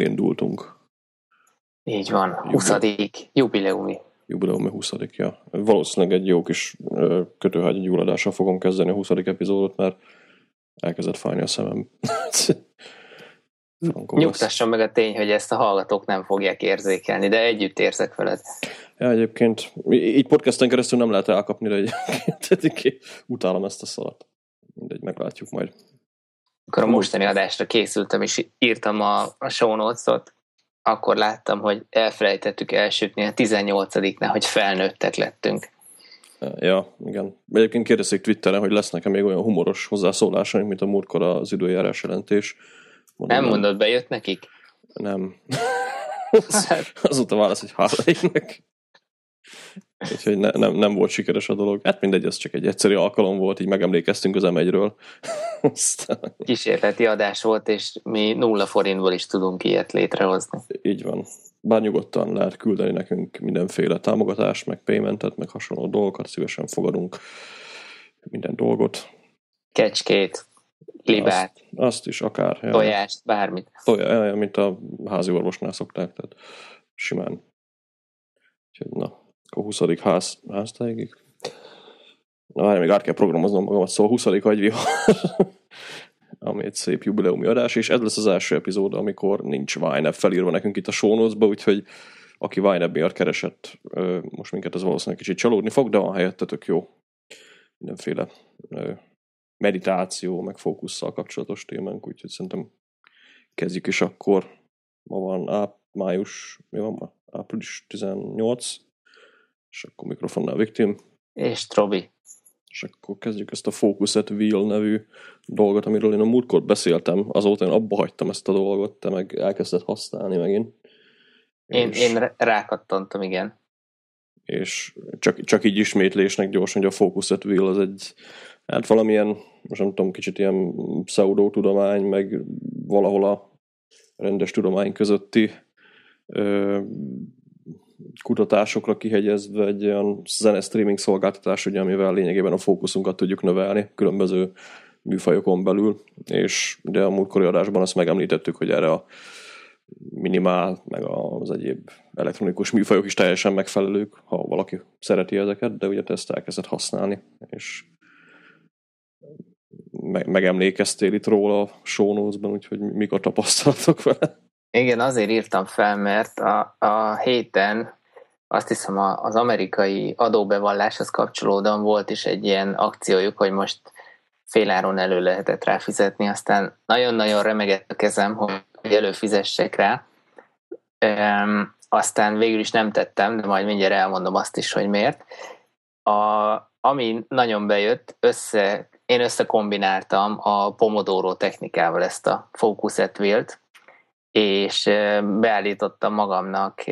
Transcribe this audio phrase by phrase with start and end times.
[0.00, 0.78] elindultunk.
[1.84, 2.72] Így van, 20.
[3.32, 3.98] jubileumi.
[4.26, 5.42] Jubileumi 20 ja.
[5.50, 6.76] Valószínűleg egy jó kis
[7.38, 9.10] kötőhágyi gyulladással fogom kezdeni a 20.
[9.10, 9.96] epizódot, mert
[10.74, 11.88] elkezdett fájni a szemem.
[14.06, 18.40] Nyugtasson meg a tény, hogy ezt a hallgatók nem fogják érzékelni, de együtt érzek veled.
[18.98, 21.92] Ja, egyébként így podcasten keresztül nem lehet elkapni, de
[22.48, 24.26] egyébként utálom ezt a szalat.
[24.74, 25.72] Mindegy, meglátjuk majd.
[26.70, 30.34] Akkor a mostani adásra készültem, és írtam a, a show notes-ot,
[30.82, 35.68] akkor láttam, hogy elfelejtettük elsütni a 18-nál, hogy felnőttek lettünk.
[36.56, 37.36] Ja, igen.
[37.52, 42.02] Egyébként kérdezték Twitteren, hogy lesz nekem még olyan humoros hozzászólásaink, mint a múltkor az időjárás
[42.02, 42.56] jelentés.
[43.16, 44.44] Mondom, nem mondod, bejött nekik?
[44.92, 45.34] Nem.
[47.02, 47.90] Azóta válasz, hogy hála
[50.12, 51.80] Úgyhogy ne, nem, nem volt sikeres a dolog.
[51.82, 54.92] Hát mindegy, ez csak egy egyszerű alkalom volt, így megemlékeztünk az M1-ről.
[56.46, 60.58] Kísérleti adás volt, és mi nulla forintból is tudunk ilyet létrehozni.
[60.82, 61.24] Így van.
[61.60, 67.16] Bár nyugodtan lehet küldeni nekünk mindenféle támogatást, meg paymentet, meg hasonló dolgokat, szívesen fogadunk
[68.22, 69.08] minden dolgot.
[69.72, 70.46] Kecskét,
[71.02, 71.52] libát.
[71.54, 72.58] Azt, azt is, akár.
[72.62, 72.70] Ja.
[72.70, 73.70] Tojást, bármit.
[73.84, 76.34] Tojá, mint a házi orvosnál szokták, tehát
[76.94, 77.42] simán.
[78.70, 79.19] Úgyhogy na,
[79.50, 80.00] a 20.
[80.00, 81.14] ház, háztáigig.
[82.46, 84.26] Na várj, még át kell programoznom magamat, szóval 20.
[84.26, 84.86] agyvihar,
[86.38, 90.50] ami egy szép jubileumi adás, és ez lesz az első epizód, amikor nincs Vine felírva
[90.50, 91.84] nekünk itt a show úgyhogy
[92.42, 93.78] aki Vine miatt keresett,
[94.22, 96.88] most minket ez valószínűleg kicsit csalódni fog, de van helyette jó.
[97.78, 98.28] Mindenféle
[99.56, 102.70] meditáció, meg fókusszal kapcsolatos témánk, úgyhogy szerintem
[103.54, 104.58] kezdjük is akkor.
[105.02, 107.14] Ma van áp, május, mi van ma?
[107.26, 108.76] Április 18,
[109.70, 110.96] és akkor mikrofonnál Victim.
[111.32, 112.10] És Trobi.
[112.66, 115.06] És akkor kezdjük ezt a Focus at Wheel nevű
[115.46, 119.34] dolgot, amiről én a múltkor beszéltem, azóta én abba hagytam ezt a dolgot, te meg
[119.34, 120.74] elkezdett használni megint.
[121.66, 123.58] Én, és, én rákattantam, igen.
[124.44, 128.14] És csak, csak így ismétlésnek gyorsan, hogy a Focus at Wheel az egy,
[128.66, 129.26] hát valamilyen,
[129.62, 130.74] most nem tudom, kicsit ilyen
[131.04, 132.40] pseudo-tudomány, meg
[132.86, 133.50] valahol a
[134.16, 135.50] rendes tudomány közötti
[136.26, 136.80] ö,
[138.22, 144.52] kutatásokra kihegyezve egy olyan zene streaming szolgáltatás, ugye, amivel lényegében a fókuszunkat tudjuk növelni különböző
[145.02, 149.04] műfajokon belül, és ugye a múltkori adásban azt megemlítettük, hogy erre a
[150.10, 156.02] minimál, meg az egyéb elektronikus műfajok is teljesen megfelelők, ha valaki szereti ezeket, de ugye
[156.02, 157.84] te ezt elkezdett használni, és
[159.90, 164.49] me- megemlékeztél itt róla a show úgyhogy mik a tapasztalatok vele?
[164.70, 167.98] Igen, azért írtam fel, mert a, a héten
[168.46, 173.80] azt hiszem az amerikai adóbevalláshoz kapcsolódóan volt is egy ilyen akciójuk, hogy most
[174.44, 180.04] féláron elő lehetett rá fizetni, aztán nagyon-nagyon remegett a kezem, hogy előfizessek rá.
[181.06, 185.24] Um, aztán végül is nem tettem, de majd mindjárt elmondom azt is, hogy miért.
[186.02, 186.12] A,
[186.80, 193.59] ami nagyon bejött, össze, én összekombináltam a Pomodoro technikával ezt a Focus at Will-t,
[194.30, 194.84] és
[195.22, 196.82] beállítottam magamnak,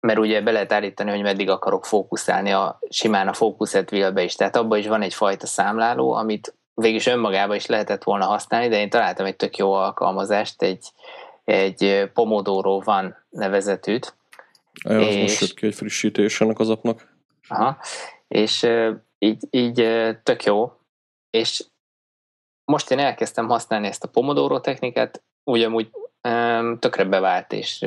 [0.00, 4.34] mert ugye be lehet állítani, hogy meddig akarok fókuszálni a, simán a at Will-be is.
[4.34, 8.90] Tehát abban is van egyfajta számláló, amit végülis önmagában is lehetett volna használni, de én
[8.90, 10.88] találtam egy tök jó alkalmazást, egy,
[11.44, 14.16] egy Pomodoro van nevezetűt.
[14.84, 17.14] Ja, és, most jött ki egy frissítés ennek az apnak.
[17.48, 17.76] Aha,
[18.28, 18.66] és
[19.18, 19.74] így, így
[20.22, 20.72] tök jó,
[21.30, 21.64] és
[22.64, 25.90] most én elkezdtem használni ezt a Pomodoro technikát, ugyanúgy
[26.78, 27.84] tökre bevált, és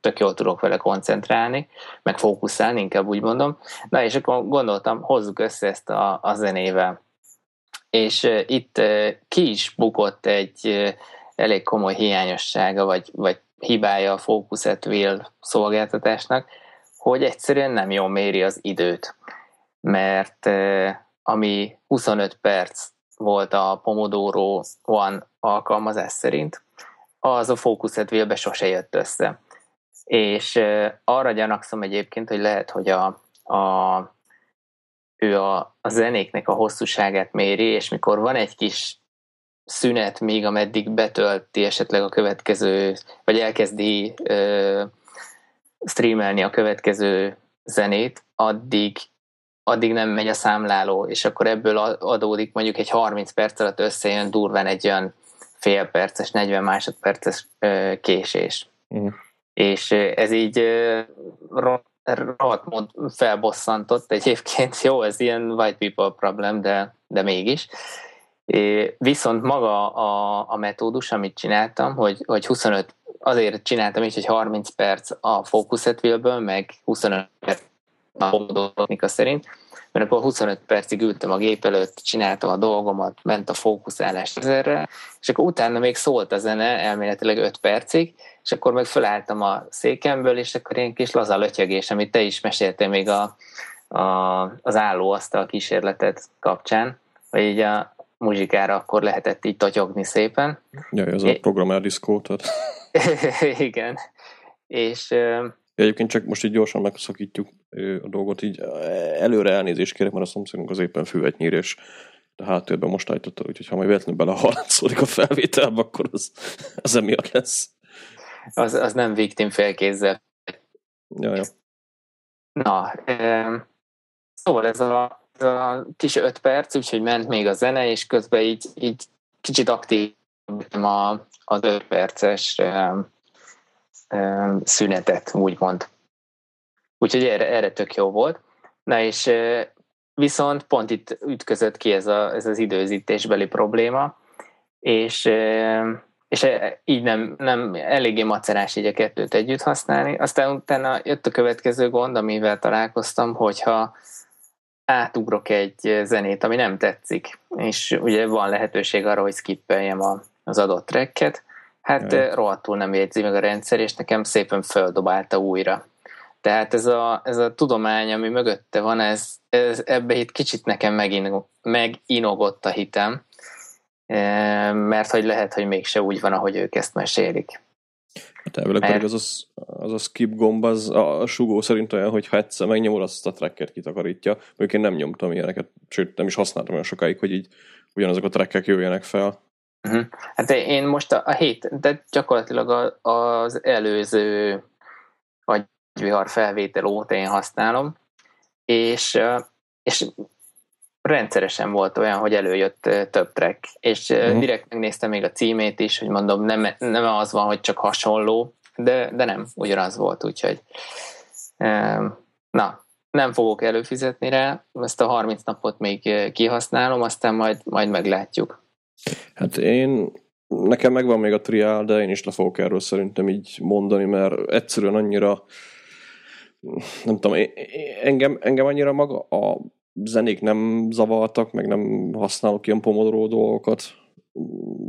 [0.00, 1.68] tök jól tudok vele koncentrálni,
[2.02, 3.58] meg fókuszálni, inkább úgy mondom.
[3.88, 7.02] Na és akkor gondoltam, hozzuk össze ezt a, a zenével.
[7.90, 8.82] És itt
[9.28, 10.92] ki is bukott egy
[11.34, 16.46] elég komoly hiányossága, vagy, vagy hibája a Focus at Will szolgáltatásnak,
[16.96, 19.16] hogy egyszerűen nem jól méri az időt.
[19.80, 20.50] Mert
[21.22, 26.63] ami 25 perc volt a Pomodoro One alkalmazás szerint,
[27.26, 29.40] az a Focus be sose jött össze.
[30.04, 30.60] És
[31.04, 33.04] arra gyanakszom egyébként, hogy lehet, hogy a,
[33.42, 34.16] a,
[35.16, 38.98] ő a, a zenéknek a hosszúságát méri, és mikor van egy kis
[39.64, 42.94] szünet még, ameddig betölti esetleg a következő,
[43.24, 44.84] vagy elkezdi ö,
[45.84, 48.96] streamelni a következő zenét, addig,
[49.62, 54.30] addig nem megy a számláló, és akkor ebből adódik mondjuk egy 30 perc alatt összejön
[54.30, 55.14] durván egy olyan
[55.64, 57.48] fél perces, 40 másodperces
[58.00, 58.68] késés.
[58.94, 59.06] Mm.
[59.54, 60.62] És ez így
[62.36, 64.80] rohadt mód felbosszantott egyébként.
[64.82, 67.68] Jó, ez ilyen white people problem, de, de mégis.
[68.44, 74.24] É, viszont maga a, a metódus, amit csináltam, hogy, hogy 25 azért csináltam így, hogy
[74.26, 77.62] 30 perc a Focus Wheel-ből, meg 25 perc
[78.18, 79.46] a Pomodoro szerint,
[79.94, 84.88] mert akkor 25 percig ültem a gép előtt, csináltam a dolgomat, ment a fókuszálás ezerre,
[85.20, 89.66] és akkor utána még szólt a zene elméletileg 5 percig, és akkor meg felálltam a
[89.70, 93.36] székemből, és akkor ilyen kis laza lötyögés, amit te is meséltél még a,
[93.98, 96.98] a, az állóasztal kísérletet kapcsán,
[97.30, 100.58] vagy így a muzsikára akkor lehetett így totyogni szépen.
[100.90, 102.42] Ja, ez a programmer diszkó, tehát...
[103.68, 103.98] Igen.
[104.66, 105.14] És...
[105.74, 107.48] Egyébként csak most így gyorsan megszakítjuk
[108.02, 108.60] a dolgot, így
[109.18, 111.76] előre elnézést kérek, mert a szomszédunk az éppen füvet nyír, és
[112.36, 116.32] a háttérben most állította, úgyhogy ha majd véletlenül bele haladszódik a felvételbe, akkor az,
[116.76, 117.70] az emiatt lesz.
[118.54, 120.22] Az, az nem victim félkézzel.
[121.08, 121.44] Ja, ja.
[122.52, 123.66] Na, e,
[124.34, 128.40] szóval ez a, ez a kis öt perc, úgyhogy ment még a zene, és közben
[128.40, 129.04] így, így
[129.40, 130.14] kicsit aktív
[130.70, 132.94] a, az öt perces e,
[134.08, 135.88] e, szünetet, úgymond.
[137.04, 138.40] Úgyhogy erre, erre tök jó volt.
[138.82, 139.30] Na és
[140.14, 144.16] viszont pont itt ütközött ki ez, a, ez az időzítésbeli probléma,
[144.80, 145.24] és
[146.28, 150.16] és e, így nem, nem eléggé macerás így a kettőt együtt használni.
[150.16, 153.96] Aztán utána jött a következő gond, amivel találkoztam, hogyha
[154.84, 160.58] átugrok egy zenét, ami nem tetszik, és ugye van lehetőség arra, hogy skippeljem a, az
[160.58, 161.42] adott tracket,
[161.80, 162.34] hát Jaj.
[162.34, 165.86] rohadtul nem jegyzi meg a rendszer, és nekem szépen földobálta újra.
[166.44, 170.94] Tehát ez a, ez a tudomány, ami mögötte van, ez, ez ebbe itt kicsit nekem
[171.62, 173.24] meginogott a hitem,
[174.72, 177.60] mert hogy lehet, hogy mégse úgy van, ahogy ők ezt mesélik.
[178.44, 178.92] Hát elvileg mert...
[178.92, 182.36] pedig az a, az a skip gomb, az a, a sugó szerint olyan, hogy ha
[182.36, 184.32] egyszer megnyomod, azt a tracket kitakarítja.
[184.32, 187.48] Mondjuk én nem nyomtam ilyeneket, sőt nem is használtam olyan sokáig, hogy így
[187.94, 189.40] ugyanazok a trackek jöjjenek fel.
[189.88, 190.04] Uh-huh.
[190.34, 194.62] Hát én most a, a hét, de gyakorlatilag a, az előző
[195.94, 197.96] agyvihar felvétel óta én használom,
[198.64, 199.20] és,
[199.82, 200.06] és
[201.02, 204.38] rendszeresen volt olyan, hogy előjött több track, és uh-huh.
[204.38, 208.54] direkt megnéztem még a címét is, hogy mondom, nem, nem az van, hogy csak hasonló,
[208.76, 210.62] de, de nem, ugyanaz volt, úgyhogy
[212.50, 218.64] na, nem fogok előfizetni rá, ezt a 30 napot még kihasználom, aztán majd, majd meglátjuk.
[219.34, 220.12] Hát én,
[220.46, 224.50] nekem megvan még a triál, de én is le fogok erről szerintem így mondani, mert
[224.50, 225.44] egyszerűen annyira
[227.04, 227.38] nem tudom,
[228.02, 229.60] engem, engem annyira maga a
[229.94, 233.82] zenék nem zavartak, meg nem használok ilyen pomodoro dolgokat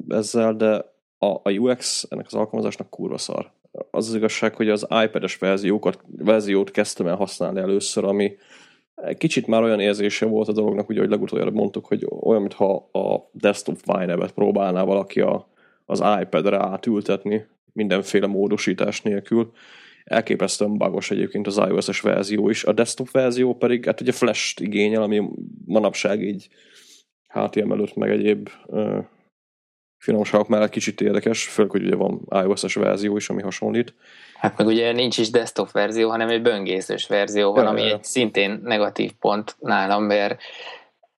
[0.07, 3.51] ezzel, de a, a UX ennek az alkalmazásnak kurva szar.
[3.91, 8.35] Az az igazság, hogy az iPad-es verziókat, verziót kezdtem el használni először, ami
[9.17, 13.29] kicsit már olyan érzése volt a dolognak, ugye, hogy legutoljára mondtuk, hogy olyan, mintha a
[13.31, 15.47] desktop Vine-et próbálná valaki a,
[15.85, 19.51] az iPad-re átültetni mindenféle módosítás nélkül
[20.05, 22.63] elképesztően bagos egyébként az iOS-es verzió is.
[22.63, 25.29] A desktop verzió pedig hát ugye Flash-t igényel, ami
[25.65, 26.47] manapság így
[27.27, 29.05] HTML előtt meg egyéb uh,
[29.97, 33.93] finomságok mellett kicsit érdekes, főleg, hogy ugye van iOS-es verzió is, ami hasonlít.
[34.35, 37.93] Hát meg ugye nincs is desktop verzió, hanem egy böngészős verzió van, ja, ami ja.
[37.93, 40.41] egy szintén negatív pont nálam, mert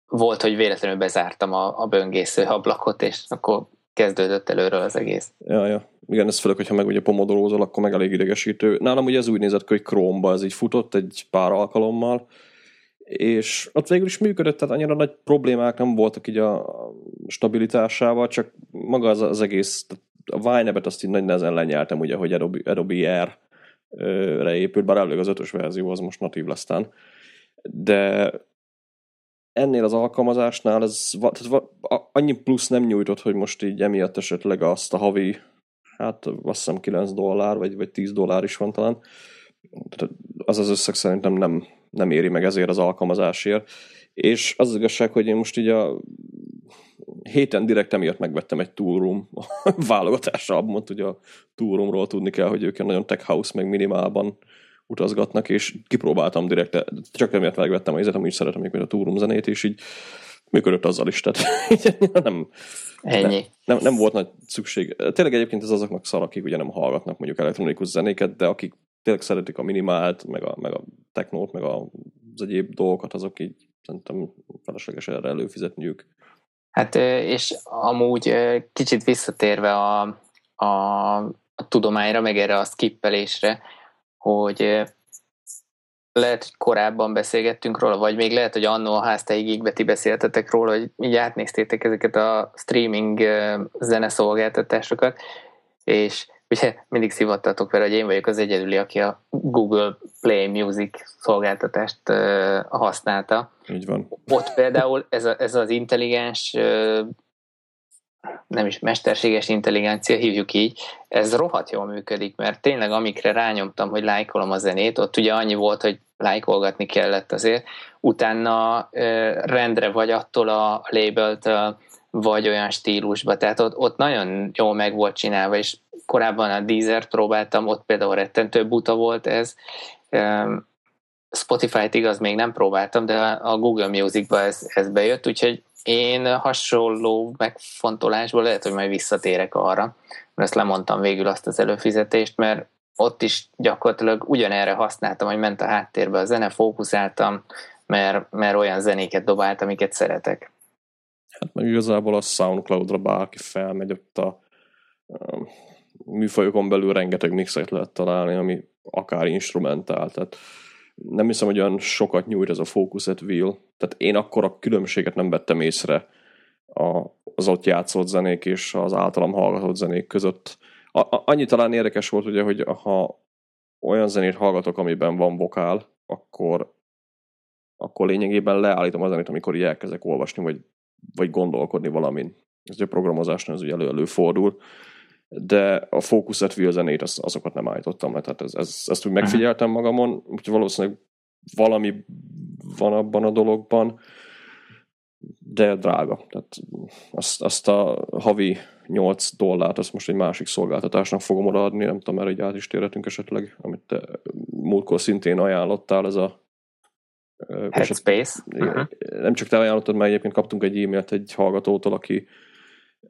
[0.05, 3.67] volt, hogy véletlenül bezártam a, a böngésző ablakot, és akkor
[3.97, 5.31] kezdődött előről az egész.
[5.45, 5.89] Ja, ja.
[6.07, 8.77] Igen, ez főleg, hogyha meg ugye pomodorózol, akkor meg elég idegesítő.
[8.81, 12.27] Nálam ugye ez úgy nézett ki, hogy Chrome-ba ez így futott egy pár alkalommal,
[13.04, 16.66] és ott végül is működött, tehát annyira nagy problémák nem voltak így a
[17.27, 19.85] stabilitásával, csak maga az, az egész,
[20.25, 22.95] a Vine-et azt így nagy nehezen lenyeltem, ugye, hogy Adobe, Adobe
[23.89, 26.92] Air-re épült, bár előleg az ötös verzió az most natív lesztán.
[27.61, 28.31] De
[29.57, 31.64] ennél az alkalmazásnál ez tehát
[32.11, 35.37] annyi plusz nem nyújtott, hogy most így emiatt esetleg azt a havi,
[35.97, 38.97] hát azt hiszem 9 dollár, vagy, vagy 10 dollár is van talán,
[40.37, 43.69] az az összeg szerintem nem, nem éri meg ezért az alkalmazásért.
[44.14, 46.02] És az, az igazság, hogy én most így a
[47.21, 49.30] héten direkt emiatt megvettem egy Toolroom
[49.87, 51.19] válogatásra, mondta, hogy a
[51.56, 54.37] Toolroomról tudni kell, hogy ők nagyon tech house, meg minimálban
[54.87, 59.47] utazgatnak, és kipróbáltam direkt, csak emiatt megvettem a izet, is szeretem még a túrum zenét,
[59.47, 59.79] és így
[60.49, 61.39] működött azzal is, tehát
[62.23, 62.47] nem,
[63.01, 63.45] Ennyi.
[63.65, 64.95] Nem, nem, volt nagy szükség.
[64.95, 69.23] Tényleg egyébként ez azoknak szar, akik ugye nem hallgatnak mondjuk elektronikus zenéket, de akik tényleg
[69.23, 71.81] szeretik a minimált, meg a, meg a technót, meg a,
[72.35, 76.06] az egyéb dolgokat, azok így szerintem felesleges erre előfizetniük.
[76.71, 78.33] Hát és amúgy
[78.73, 80.01] kicsit visszatérve a,
[80.56, 80.65] a,
[81.56, 83.61] a tudományra, meg erre a skippelésre,
[84.18, 84.86] hogy
[86.12, 90.71] lehet, hogy korábban beszélgettünk róla, vagy még lehet, hogy annó a háztáigig ti beszéltetek róla,
[90.71, 93.21] hogy így átnéztétek ezeket a streaming
[93.80, 95.18] zeneszolgáltatásokat,
[95.83, 101.00] és ugye mindig szivattatok vele, hogy én vagyok az egyedüli, aki a Google Play Music
[101.19, 102.09] szolgáltatást
[102.69, 103.52] használta.
[103.69, 104.07] Így van.
[104.31, 106.56] Ott például ez, a, ez az intelligens
[108.47, 114.03] nem is mesterséges intelligencia, hívjuk így, ez rohadt jól működik, mert tényleg amikre rányomtam, hogy
[114.03, 117.65] lájkolom a zenét, ott ugye annyi volt, hogy lájkolgatni kellett azért,
[117.99, 118.87] utána
[119.41, 121.77] rendre vagy attól a labeltől,
[122.09, 127.05] vagy olyan stílusba, tehát ott, ott nagyon jól meg volt csinálva, és korábban a Deezer
[127.05, 129.55] próbáltam, ott például rettentő buta volt ez,
[131.31, 137.35] Spotify-t igaz még nem próbáltam, de a Google Music-ba ez, ez bejött, úgyhogy én hasonló
[137.37, 143.21] megfontolásból lehet, hogy majd visszatérek arra, mert ezt lemondtam végül azt az előfizetést, mert ott
[143.21, 147.44] is gyakorlatilag ugyanerre használtam, hogy ment a háttérbe a zene, fókuszáltam,
[147.85, 150.51] mert, mert olyan zenéket dobáltam, amiket szeretek.
[151.39, 154.39] Hát meg igazából a Soundcloud-ra bárki felmegy, ott a
[155.06, 155.47] um,
[156.06, 160.35] műfajokon belül rengeteg mixet lehet találni, ami akár instrumentál, tehát
[161.04, 163.57] nem hiszem, hogy olyan sokat nyújt ez a Focus at Wheel.
[163.77, 166.07] Tehát én akkor a különbséget nem vettem észre
[166.66, 167.01] a,
[167.35, 170.57] az ott játszott zenék és az általam hallgatott zenék között.
[170.92, 173.23] A, a, annyi talán érdekes volt ugye, hogy ha
[173.80, 176.73] olyan zenét hallgatok, amiben van vokál, akkor,
[177.77, 180.59] akkor lényegében leállítom a zenét, amikor így elkezdek olvasni, vagy,
[181.16, 182.35] vagy gondolkodni valamin.
[182.63, 184.57] Ez ugye a programozásnál ez ugye elő-előfordul
[185.29, 189.05] de a Focus at Wheel zenét az, azokat nem állítottam le, tehát ez, ez, ezt
[189.05, 190.97] úgy megfigyeltem magamon, úgyhogy valószínűleg
[191.55, 192.05] valami
[192.77, 193.99] van abban a dologban,
[195.39, 196.19] de drága.
[196.29, 196.55] Tehát
[197.11, 202.19] azt, azt a havi 8 dollárt, azt most egy másik szolgáltatásnak fogom odaadni, nem tudom,
[202.19, 204.01] erre így át is térhetünk esetleg, amit te
[204.49, 206.45] múltkor szintén ajánlottál, ez a
[207.71, 208.43] Headspace.
[208.47, 208.87] Eset, uh-huh.
[209.21, 212.27] Nem csak te ajánlottad, mert egyébként kaptunk egy e-mailt egy hallgatótól, aki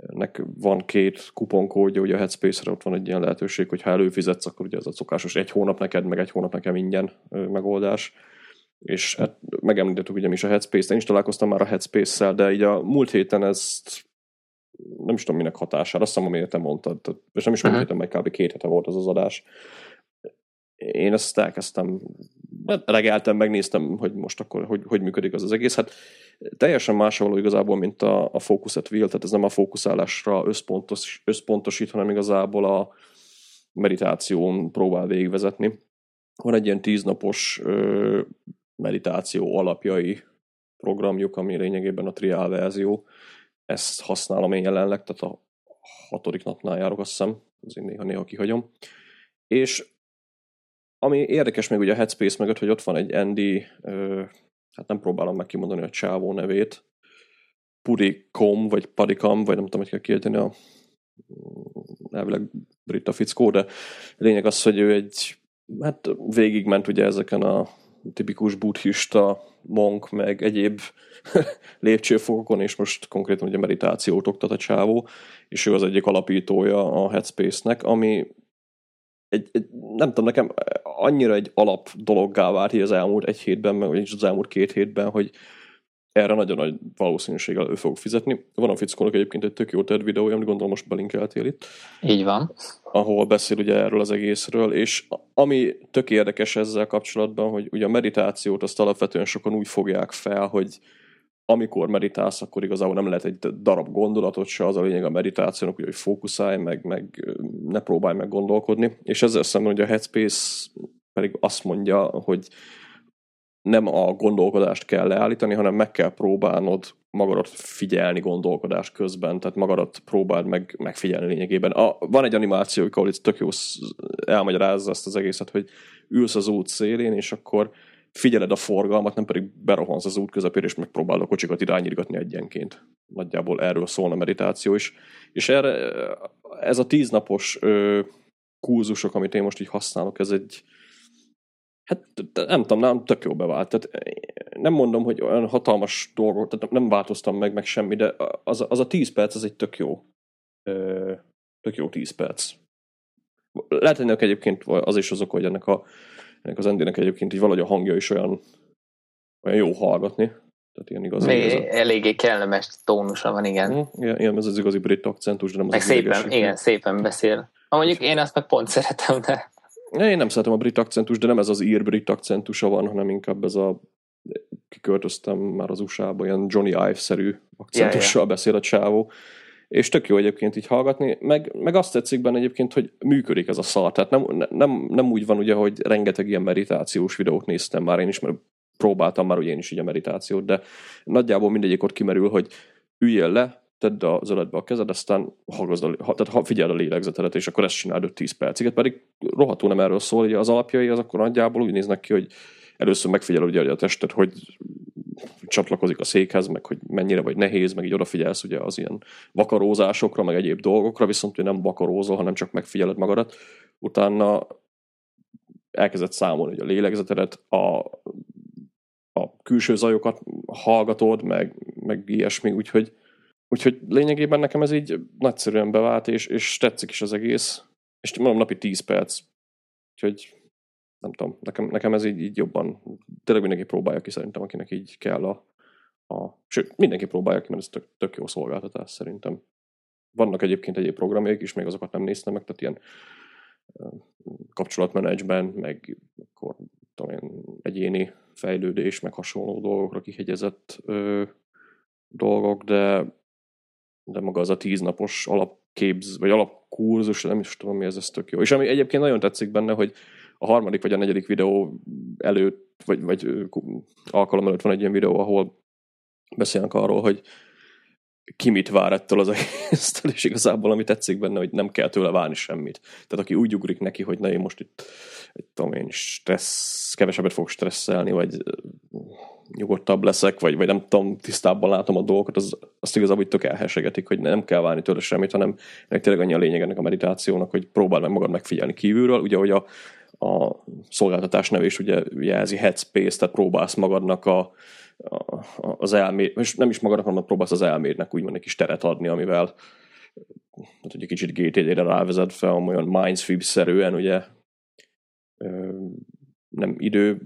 [0.07, 4.45] nek van két kuponkódja, ugye a Headspace-re ott van egy ilyen lehetőség, hogy ha előfizetsz,
[4.45, 8.13] akkor ugye ez a szokásos egy hónap neked, meg egy hónap nekem ingyen megoldás.
[8.79, 12.51] És hát megemlítettük ugye mi is a Headspace-t, én is találkoztam már a Headspace-szel, de
[12.51, 14.05] így a múlt héten ezt
[14.97, 16.99] nem is tudom minek hatására, azt hiszem, amit te mondtad,
[17.33, 17.79] és nem is múlt uh-huh.
[17.79, 18.29] héten, meg kb.
[18.29, 19.43] két hete volt az az adás.
[20.77, 22.01] Én ezt elkezdtem,
[22.65, 25.75] hát regeltem, megnéztem, hogy most akkor hogy, hogy működik az az egész.
[25.75, 25.91] Hát
[26.57, 30.43] teljesen más való igazából, mint a, a Focus at Wheel, tehát ez nem a fókuszálásra
[30.45, 32.89] összpontos, összpontosít, hanem igazából a
[33.73, 35.79] meditáción próbál végigvezetni.
[36.35, 38.21] Van egy ilyen tíznapos ö,
[38.75, 40.23] meditáció alapjai
[40.77, 43.05] programjuk, ami lényegében a triál verzió.
[43.65, 45.41] Ezt használom én jelenleg, tehát a
[46.09, 48.71] hatodik napnál járok, azt hiszem, azért néha-néha kihagyom.
[49.47, 49.95] És
[50.99, 54.23] ami érdekes még ugye a Headspace mögött, hogy ott van egy Andy ö,
[54.71, 56.83] hát nem próbálom meg kimondani a csávó nevét,
[57.81, 60.51] Purikom, vagy Padikam, vagy nem tudom, hogy kell kiejteni a
[62.11, 62.41] elvileg
[62.83, 63.65] brit a fickó, de
[64.17, 65.37] lényeg az, hogy ő egy,
[65.81, 67.67] hát végigment ugye ezeken a
[68.13, 70.79] tipikus buddhista, monk, meg egyéb
[71.79, 75.07] lépcsőfokokon, és most konkrétan ugye meditációt oktat a csávó,
[75.49, 78.27] és ő az egyik alapítója a Headspace-nek, ami
[79.29, 79.65] egy, egy,
[79.95, 80.51] nem tudom, nekem
[80.83, 84.71] annyira egy alap dologgá vált így az elmúlt egy hétben, meg vagy az elmúlt két
[84.71, 85.31] hétben, hogy
[86.11, 88.45] erre nagyon nagy valószínűséggel ő fog fizetni.
[88.55, 91.65] Van a fickónak egyébként egy tök jó TED videója, amit gondolom most belinkeltél itt.
[92.01, 92.53] Így van.
[92.83, 97.89] Ahol beszél ugye erről az egészről, és ami tök érdekes ezzel kapcsolatban, hogy ugye a
[97.89, 100.79] meditációt azt alapvetően sokan úgy fogják fel, hogy
[101.49, 105.75] amikor meditálsz, akkor igazából nem lehet egy darab gondolatot se, az a lényeg a meditációnak,
[105.75, 107.35] hogy fókuszálj, meg, meg
[107.67, 108.97] ne próbálj meg gondolkodni.
[109.03, 110.69] És ezzel szemben hogy a Headspace
[111.13, 112.47] pedig azt mondja, hogy
[113.61, 119.99] nem a gondolkodást kell leállítani, hanem meg kell próbálnod magadat figyelni gondolkodás közben, tehát magadat
[120.05, 121.71] próbáld meg megfigyelni lényegében.
[121.71, 123.47] A, van egy animáció, ahol itt tök jó
[124.25, 125.69] elmagyarázza ezt az egészet, hogy
[126.09, 127.71] ülsz az út szélén, és akkor
[128.17, 132.85] figyeled a forgalmat, nem pedig berohansz az út közepére, és megpróbálod a kocsikat irányítgatni egyenként.
[133.13, 134.93] Nagyjából erről szól a meditáció is.
[135.31, 135.93] És erre,
[136.59, 138.01] ez a tíznapos ö,
[138.59, 140.63] kurzusok, amit én most így használok, ez egy,
[141.89, 143.69] hát nem tudom, nem tök jó bevált.
[143.69, 143.89] Tehát
[144.57, 148.79] nem mondom, hogy olyan hatalmas dolgok, tehát nem változtam meg, meg semmi, de az, az
[148.79, 150.03] a tíz perc, az egy tök jó,
[151.61, 152.53] tök jó tíz perc.
[153.67, 155.83] Lehet ennek egyébként az is az oka, hogy ennek a
[156.41, 158.39] ennek az Endinek egyébként így valahogy a hangja is olyan,
[159.41, 160.25] olyan jó hallgatni.
[160.73, 161.25] Tehát ilyen igaz.
[161.25, 161.75] Még a...
[161.75, 163.73] eléggé kellemes tónusa van, igen.
[163.73, 166.55] Mm, igen, igen, ez az igazi brit akcentus, de nem az Meg az szépen, igen,
[166.55, 167.51] szépen beszél.
[167.69, 169.51] Ha mondjuk én azt meg pont szeretem, de...
[169.91, 173.09] Én nem szeretem a brit akcentus, de nem ez az ír brit akcentusa van, hanem
[173.09, 173.79] inkább ez a
[174.69, 178.33] kiköltöztem már az USA-ba, ilyen Johnny Ive-szerű akcentussal ja, ja.
[178.33, 179.11] beszél a csávó.
[179.67, 183.57] És tök jó egyébként így hallgatni, meg, meg azt tetszik benne egyébként, hogy működik ez
[183.57, 187.83] a szar, tehát nem, nem, nem úgy van ugye, hogy rengeteg ilyen meditációs videót néztem
[187.83, 188.35] már én is, mert
[188.77, 190.61] próbáltam már ugye én is így a meditációt, de
[191.03, 192.47] nagyjából mindegyik ott kimerül, hogy
[192.97, 197.35] üljél le, tedd a zöldbe a kezed, aztán hallgazd a, tehát ha figyeld a lélegzetedet,
[197.35, 200.99] és akkor ezt csináld 5-10 percig, pedig rohadtul nem erről szól, hogy az alapjai az
[200.99, 202.27] akkor nagyjából úgy néznek ki, hogy
[202.77, 204.57] először megfigyeled ugye a testet, hogy
[205.47, 210.23] csatlakozik a székhez, meg hogy mennyire vagy nehéz, meg így odafigyelsz ugye az ilyen vakarózásokra,
[210.23, 213.35] meg egyéb dolgokra, viszont hogy nem vakarózol, hanem csak megfigyeled magadat.
[213.79, 214.47] Utána
[215.71, 217.77] elkezdett számolni hogy a lélegzetedet, a,
[219.13, 222.93] a külső zajokat hallgatod, meg, meg ilyesmi, úgyhogy,
[223.47, 227.63] úgyhogy lényegében nekem ez így nagyszerűen bevált, és, és tetszik is az egész.
[228.01, 229.19] És mondom, napi 10 perc.
[229.93, 230.36] Úgyhogy
[230.99, 232.81] nem tudom, nekem, nekem ez így, így jobban,
[233.23, 235.45] tényleg mindenki próbálja ki szerintem, akinek így kell a,
[236.15, 239.41] a sőt, mindenki próbálja ki, mert ez tök, tök jó szolgáltatás szerintem.
[240.11, 242.79] Vannak egyébként egyéb programjaik is, még azokat nem néztem meg, tehát ilyen
[244.53, 245.97] kapcsolatmenedzsment, meg
[246.33, 246.55] akkor,
[246.95, 251.23] tudom én, egyéni fejlődés, meg hasonló dolgokra kihegyezett ö,
[252.07, 253.05] dolgok, de,
[254.03, 258.29] de maga az a tíznapos alapképz, vagy alapkurzus, nem is tudom mi ez, ez tök
[258.29, 258.41] jó.
[258.41, 259.93] És ami egyébként nagyon tetszik benne, hogy
[260.37, 261.79] a harmadik vagy a negyedik videó
[262.17, 263.27] előtt, vagy, vagy
[264.05, 265.59] alkalom előtt van egy ilyen videó, ahol
[266.35, 267.21] beszélnek arról, hogy
[268.35, 269.27] ki mit vár ettől az
[269.69, 272.79] egésztől, és igazából ami tetszik benne, hogy nem kell tőle várni semmit.
[272.81, 274.83] Tehát aki úgy ugrik neki, hogy na én most itt,
[275.33, 278.37] egy, tudom én, stressz, kevesebbet fog stresszelni, vagy
[279.51, 283.43] nyugodtabb leszek, vagy, vagy nem tudom, tisztábban látom a dolgokat, az, azt igazából hogy tök
[283.43, 285.55] elhesegetik, hogy nem kell várni tőle semmit, hanem
[285.89, 289.19] tényleg annyi a lényeg ennek a meditációnak, hogy próbál meg magad megfigyelni kívülről.
[289.19, 289.65] Ugye, hogy a,
[290.19, 294.39] a szolgáltatás neve is ugye jelzi headspace, tehát próbálsz magadnak a,
[294.97, 295.45] a,
[295.77, 299.07] az elméd, és nem is magadnak, hanem próbálsz az elmédnek úgymond egy kis teret adni,
[299.07, 299.53] amivel
[300.81, 304.23] hát, hogy egy kicsit GTD-re rávezet fel, olyan Mindsweep-szerűen, ugye
[306.49, 307.21] nem idő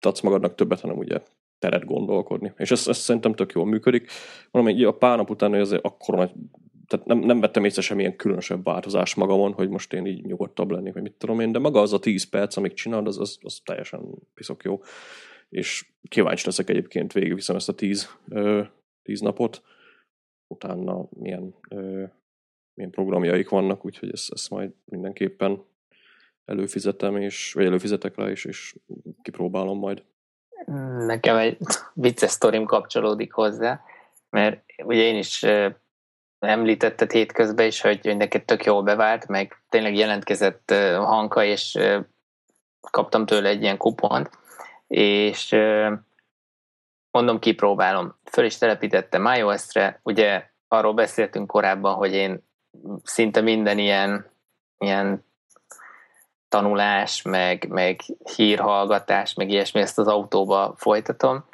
[0.00, 1.20] adsz magadnak többet, hanem ugye
[1.58, 2.52] teret gondolkodni.
[2.56, 4.10] És ez, ez szerintem tök jól működik.
[4.50, 6.32] Mondom, hogy a pár nap után hogy azért akkor nagy
[6.86, 10.92] tehát nem, nem vettem észre semmilyen különösebb változás magamon, hogy most én így nyugodtabb lennék,
[10.92, 13.60] vagy mit tudom én, de maga az a 10 perc, amíg csinálod, az, az, az
[13.64, 14.00] teljesen
[14.34, 14.80] piszok jó.
[15.48, 18.16] És kíváncsi leszek egyébként végigviszem ezt a 10,
[19.02, 19.62] 10 napot,
[20.46, 21.54] utána milyen,
[22.74, 25.64] milyen programjaik vannak, úgyhogy ezt, ezt majd mindenképpen
[26.44, 28.76] előfizetem, és, vagy előfizetek rá, és, és
[29.22, 30.02] kipróbálom majd.
[31.06, 31.58] Nekem egy
[31.94, 33.80] vicces sztorim kapcsolódik hozzá,
[34.30, 35.44] mert ugye én is
[36.46, 41.78] említetted hétközben is, hogy, hogy neked tök jól bevált, meg tényleg jelentkezett Hanka, és
[42.90, 44.30] kaptam tőle egy ilyen kupont,
[44.86, 45.56] és
[47.10, 48.14] mondom, kipróbálom.
[48.24, 52.44] Föl is telepítettem iOS-re, ugye arról beszéltünk korábban, hogy én
[53.02, 54.30] szinte minden ilyen,
[54.78, 55.24] ilyen
[56.48, 58.00] tanulás, meg, meg
[58.36, 61.44] hírhallgatás, meg ilyesmi, ezt az autóba folytatom,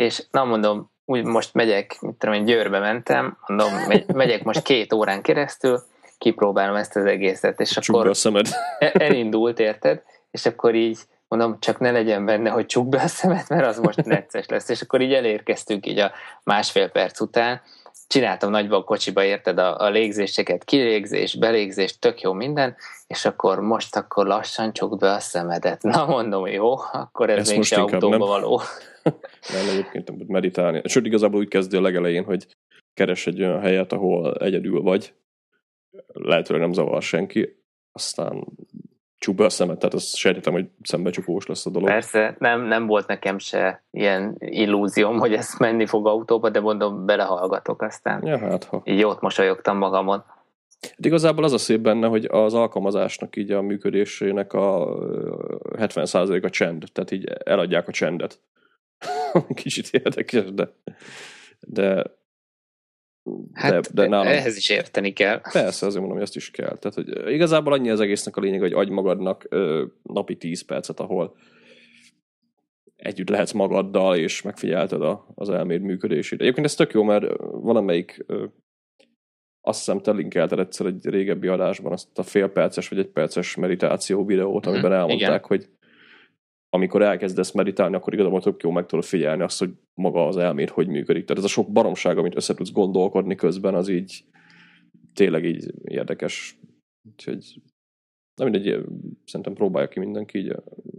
[0.00, 3.72] és nem mondom, úgy most megyek, mit tudom én, Győrbe mentem, mondom,
[4.06, 5.82] megyek most két órán keresztül,
[6.18, 8.46] kipróbálom ezt az egészet, és Csuk akkor a szemed.
[8.78, 10.02] E- elindult, érted?
[10.30, 13.78] És akkor így mondom, csak ne legyen benne, hogy csuk be a szemet, mert az
[13.78, 14.68] most necces lesz.
[14.68, 17.60] És akkor így elérkeztünk így a másfél perc után,
[18.08, 23.60] csináltam nagyba a kocsiba, érted, a, a légzéseket, kilégzés, belégzés, tök jó minden, és akkor
[23.60, 25.82] most akkor lassan csuk be a szemedet.
[25.82, 28.18] Na mondom, jó, akkor ez Ezt még se autóba nem.
[28.18, 28.60] való.
[29.54, 30.80] nem, egyébként nem tud meditálni.
[30.84, 32.46] Sőt, igazából úgy kezdő a legelején, hogy
[32.94, 35.14] keres egy olyan helyet, ahol egyedül vagy,
[36.12, 38.46] lehetőleg nem zavar senki, aztán
[39.18, 41.88] csuk be a szemet, tehát azt sejtettem, hogy szembecsukós lesz a dolog.
[41.88, 47.06] Persze, nem, nem volt nekem se ilyen illúzióm, hogy ez menni fog autóba, de mondom,
[47.06, 48.26] belehallgatok aztán.
[48.26, 48.82] Ja, hát ha.
[48.84, 50.24] Így jót mosolyogtam magamon.
[50.80, 54.98] De igazából az a szép benne, hogy az alkalmazásnak így a működésének a
[55.76, 58.40] 70% a csend, tehát így eladják a csendet.
[59.54, 60.74] Kicsit érdekes, de,
[61.60, 62.18] de
[63.52, 64.26] Hát de, de nálam...
[64.26, 65.40] ehhez is érteni kell.
[65.40, 66.76] Persze, azért mondom, hogy ezt is kell.
[66.76, 71.00] Tehát, hogy igazából annyi az egésznek a lényeg, hogy adj magadnak ö, napi 10 percet,
[71.00, 71.36] ahol
[72.96, 76.40] együtt lehetsz magaddal, és megfigyelted a, az elméd működését.
[76.40, 78.44] Egyébként ez tök jó, mert valamelyik ö,
[79.60, 83.54] azt hiszem te linkelted egyszer egy régebbi adásban azt a fél perces vagy egy perces
[83.54, 85.40] meditáció videót, amiben mhm, elmondták, Igen.
[85.46, 85.68] hogy
[86.70, 90.68] amikor elkezdesz meditálni, akkor igazából tök jó meg tudod figyelni azt, hogy maga az elméd
[90.68, 91.24] hogy működik.
[91.24, 94.24] Tehát ez a sok baromság, amit össze tudsz gondolkodni közben, az így
[95.14, 96.58] tényleg így érdekes.
[97.10, 97.60] Úgyhogy
[98.34, 98.84] na mindegy,
[99.24, 100.48] szerintem próbálja ki mindenki így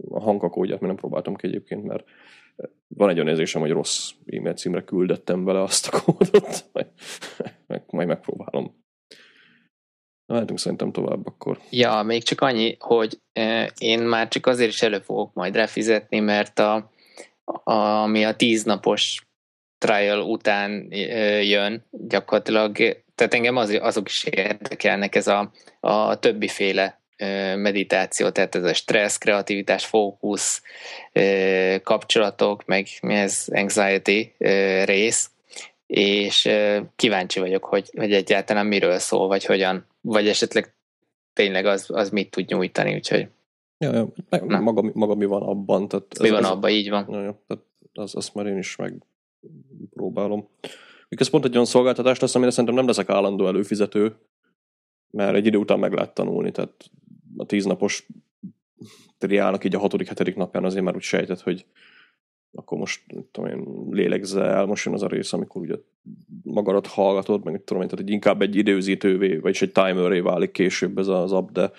[0.08, 2.04] a hangakódját, mert nem próbáltam ki egyébként, mert
[2.88, 6.86] van egy olyan érzésem, hogy rossz e-mail címre küldettem bele azt a kódot, majd,
[7.66, 8.81] meg, majd megpróbálom.
[10.32, 11.58] Mehetünk szerintem tovább akkor.
[11.70, 13.18] Ja, még csak annyi, hogy
[13.78, 16.90] én már csak azért is elő fogok majd refizetni, mert a,
[17.64, 19.26] a, ami a tíznapos
[19.78, 20.88] trial után
[21.42, 22.76] jön, gyakorlatilag,
[23.14, 27.00] tehát engem az, azok is érdekelnek, ez a, a többiféle
[27.56, 30.62] meditáció, tehát ez a stressz, kreativitás, fókusz,
[31.82, 34.34] kapcsolatok, meg mi ez anxiety
[34.84, 35.30] rész,
[35.86, 36.48] és
[36.96, 40.76] kíváncsi vagyok, hogy, hogy egyáltalán miről szól, vagy hogyan, vagy esetleg
[41.32, 43.28] tényleg az, az mit tud nyújtani, úgyhogy
[43.82, 44.60] Ja, ja.
[44.60, 45.88] Maga, maga mi van abban.
[45.88, 47.06] Tehát mi ez, van ez, abban, így van.
[47.10, 47.42] Ja, ja.
[47.46, 50.48] Tehát az, azt már én is megpróbálom.
[51.08, 54.16] Mikor pont egy olyan szolgáltatás lesz, amire szerintem nem leszek állandó előfizető,
[55.10, 56.90] mert egy idő után meg lehet tanulni, tehát
[57.36, 58.06] a tíznapos
[59.18, 61.66] triának így a hatodik, hetedik napján azért már úgy sejtett, hogy
[62.54, 65.74] akkor most tudom én, lélegzel, most jön az a rész, amikor ugye
[66.42, 70.98] magadat hallgatod, meg tudom én, tehát hogy inkább egy időzítővé, vagyis egy timeré válik később
[70.98, 71.70] ez az app, de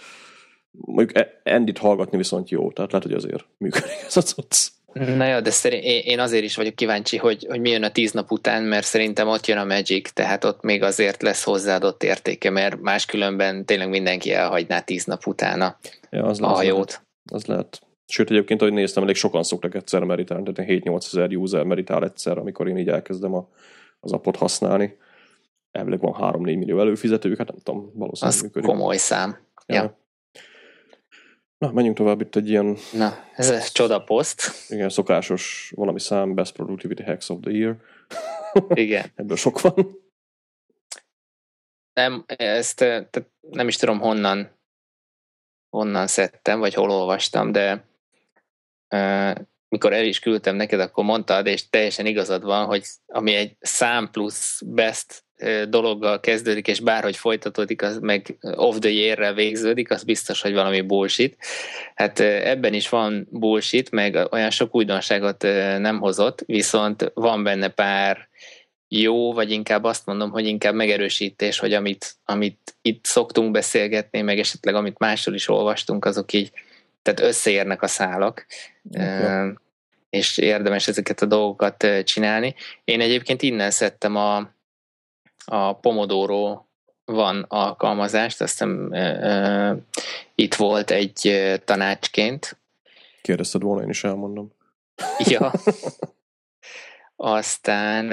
[0.71, 4.67] mondjuk Endit hallgatni viszont jó, tehát lehet, hogy azért működik ez a cucc.
[4.93, 8.12] Na jó, de szerint én azért is vagyok kíváncsi, hogy, hogy mi jön a tíz
[8.12, 12.49] nap után, mert szerintem ott jön a Magic, tehát ott még azért lesz hozzáadott értéke,
[12.49, 15.77] mert máskülönben tényleg mindenki elhagyná tíz nap utána
[16.09, 16.91] ja, az a hajót.
[16.91, 17.81] Lehet, az lehet.
[18.05, 22.37] Sőt, egyébként, ahogy néztem, elég sokan szoktak egyszer meritálni, tehát 7-8 ezer user meritál egyszer,
[22.37, 23.49] amikor én így elkezdem a,
[23.99, 24.97] az appot használni.
[25.71, 28.69] Elvileg van 3-4 millió előfizetők, hát nem tudom, valószínűleg az működik.
[28.69, 29.37] komoly szám.
[29.65, 29.75] Ja.
[29.75, 29.97] ja.
[31.57, 32.77] Na, menjünk tovább itt egy ilyen...
[32.93, 34.41] Na, ez egy csoda poszt.
[34.69, 37.77] Igen, szokásos valami szám, Best Productivity Hacks of the Year.
[38.73, 39.11] Igen.
[39.15, 40.01] Ebből sok van.
[41.93, 44.61] Nem, ezt tehát nem is tudom honnan
[45.73, 47.85] honnan szedtem, vagy hol olvastam, de
[49.67, 54.10] mikor el is küldtem neked, akkor mondtad, és teljesen igazad van, hogy ami egy szám
[54.12, 55.23] plusz best
[55.69, 60.82] dologgal kezdődik, és bárhogy folytatódik, az meg off the year végződik, az biztos, hogy valami
[60.82, 61.38] bullshit.
[61.95, 65.41] Hát ebben is van bullshit, meg olyan sok újdonságot
[65.77, 68.29] nem hozott, viszont van benne pár
[68.88, 74.39] jó, vagy inkább azt mondom, hogy inkább megerősítés, hogy amit, amit itt szoktunk beszélgetni, meg
[74.39, 76.51] esetleg amit máshol is olvastunk, azok így,
[77.03, 78.45] tehát összeérnek a szálak.
[78.91, 79.53] Okay
[80.13, 82.55] és érdemes ezeket a dolgokat csinálni.
[82.83, 84.37] Én egyébként innen szedtem a,
[85.45, 86.65] a Pomodoro
[87.05, 89.77] van alkalmazást, azt hiszem uh,
[90.35, 92.59] itt volt egy tanácsként.
[93.21, 94.51] Kérdezted volna, én is elmondom.
[95.17, 95.51] Ja.
[97.15, 98.05] Aztán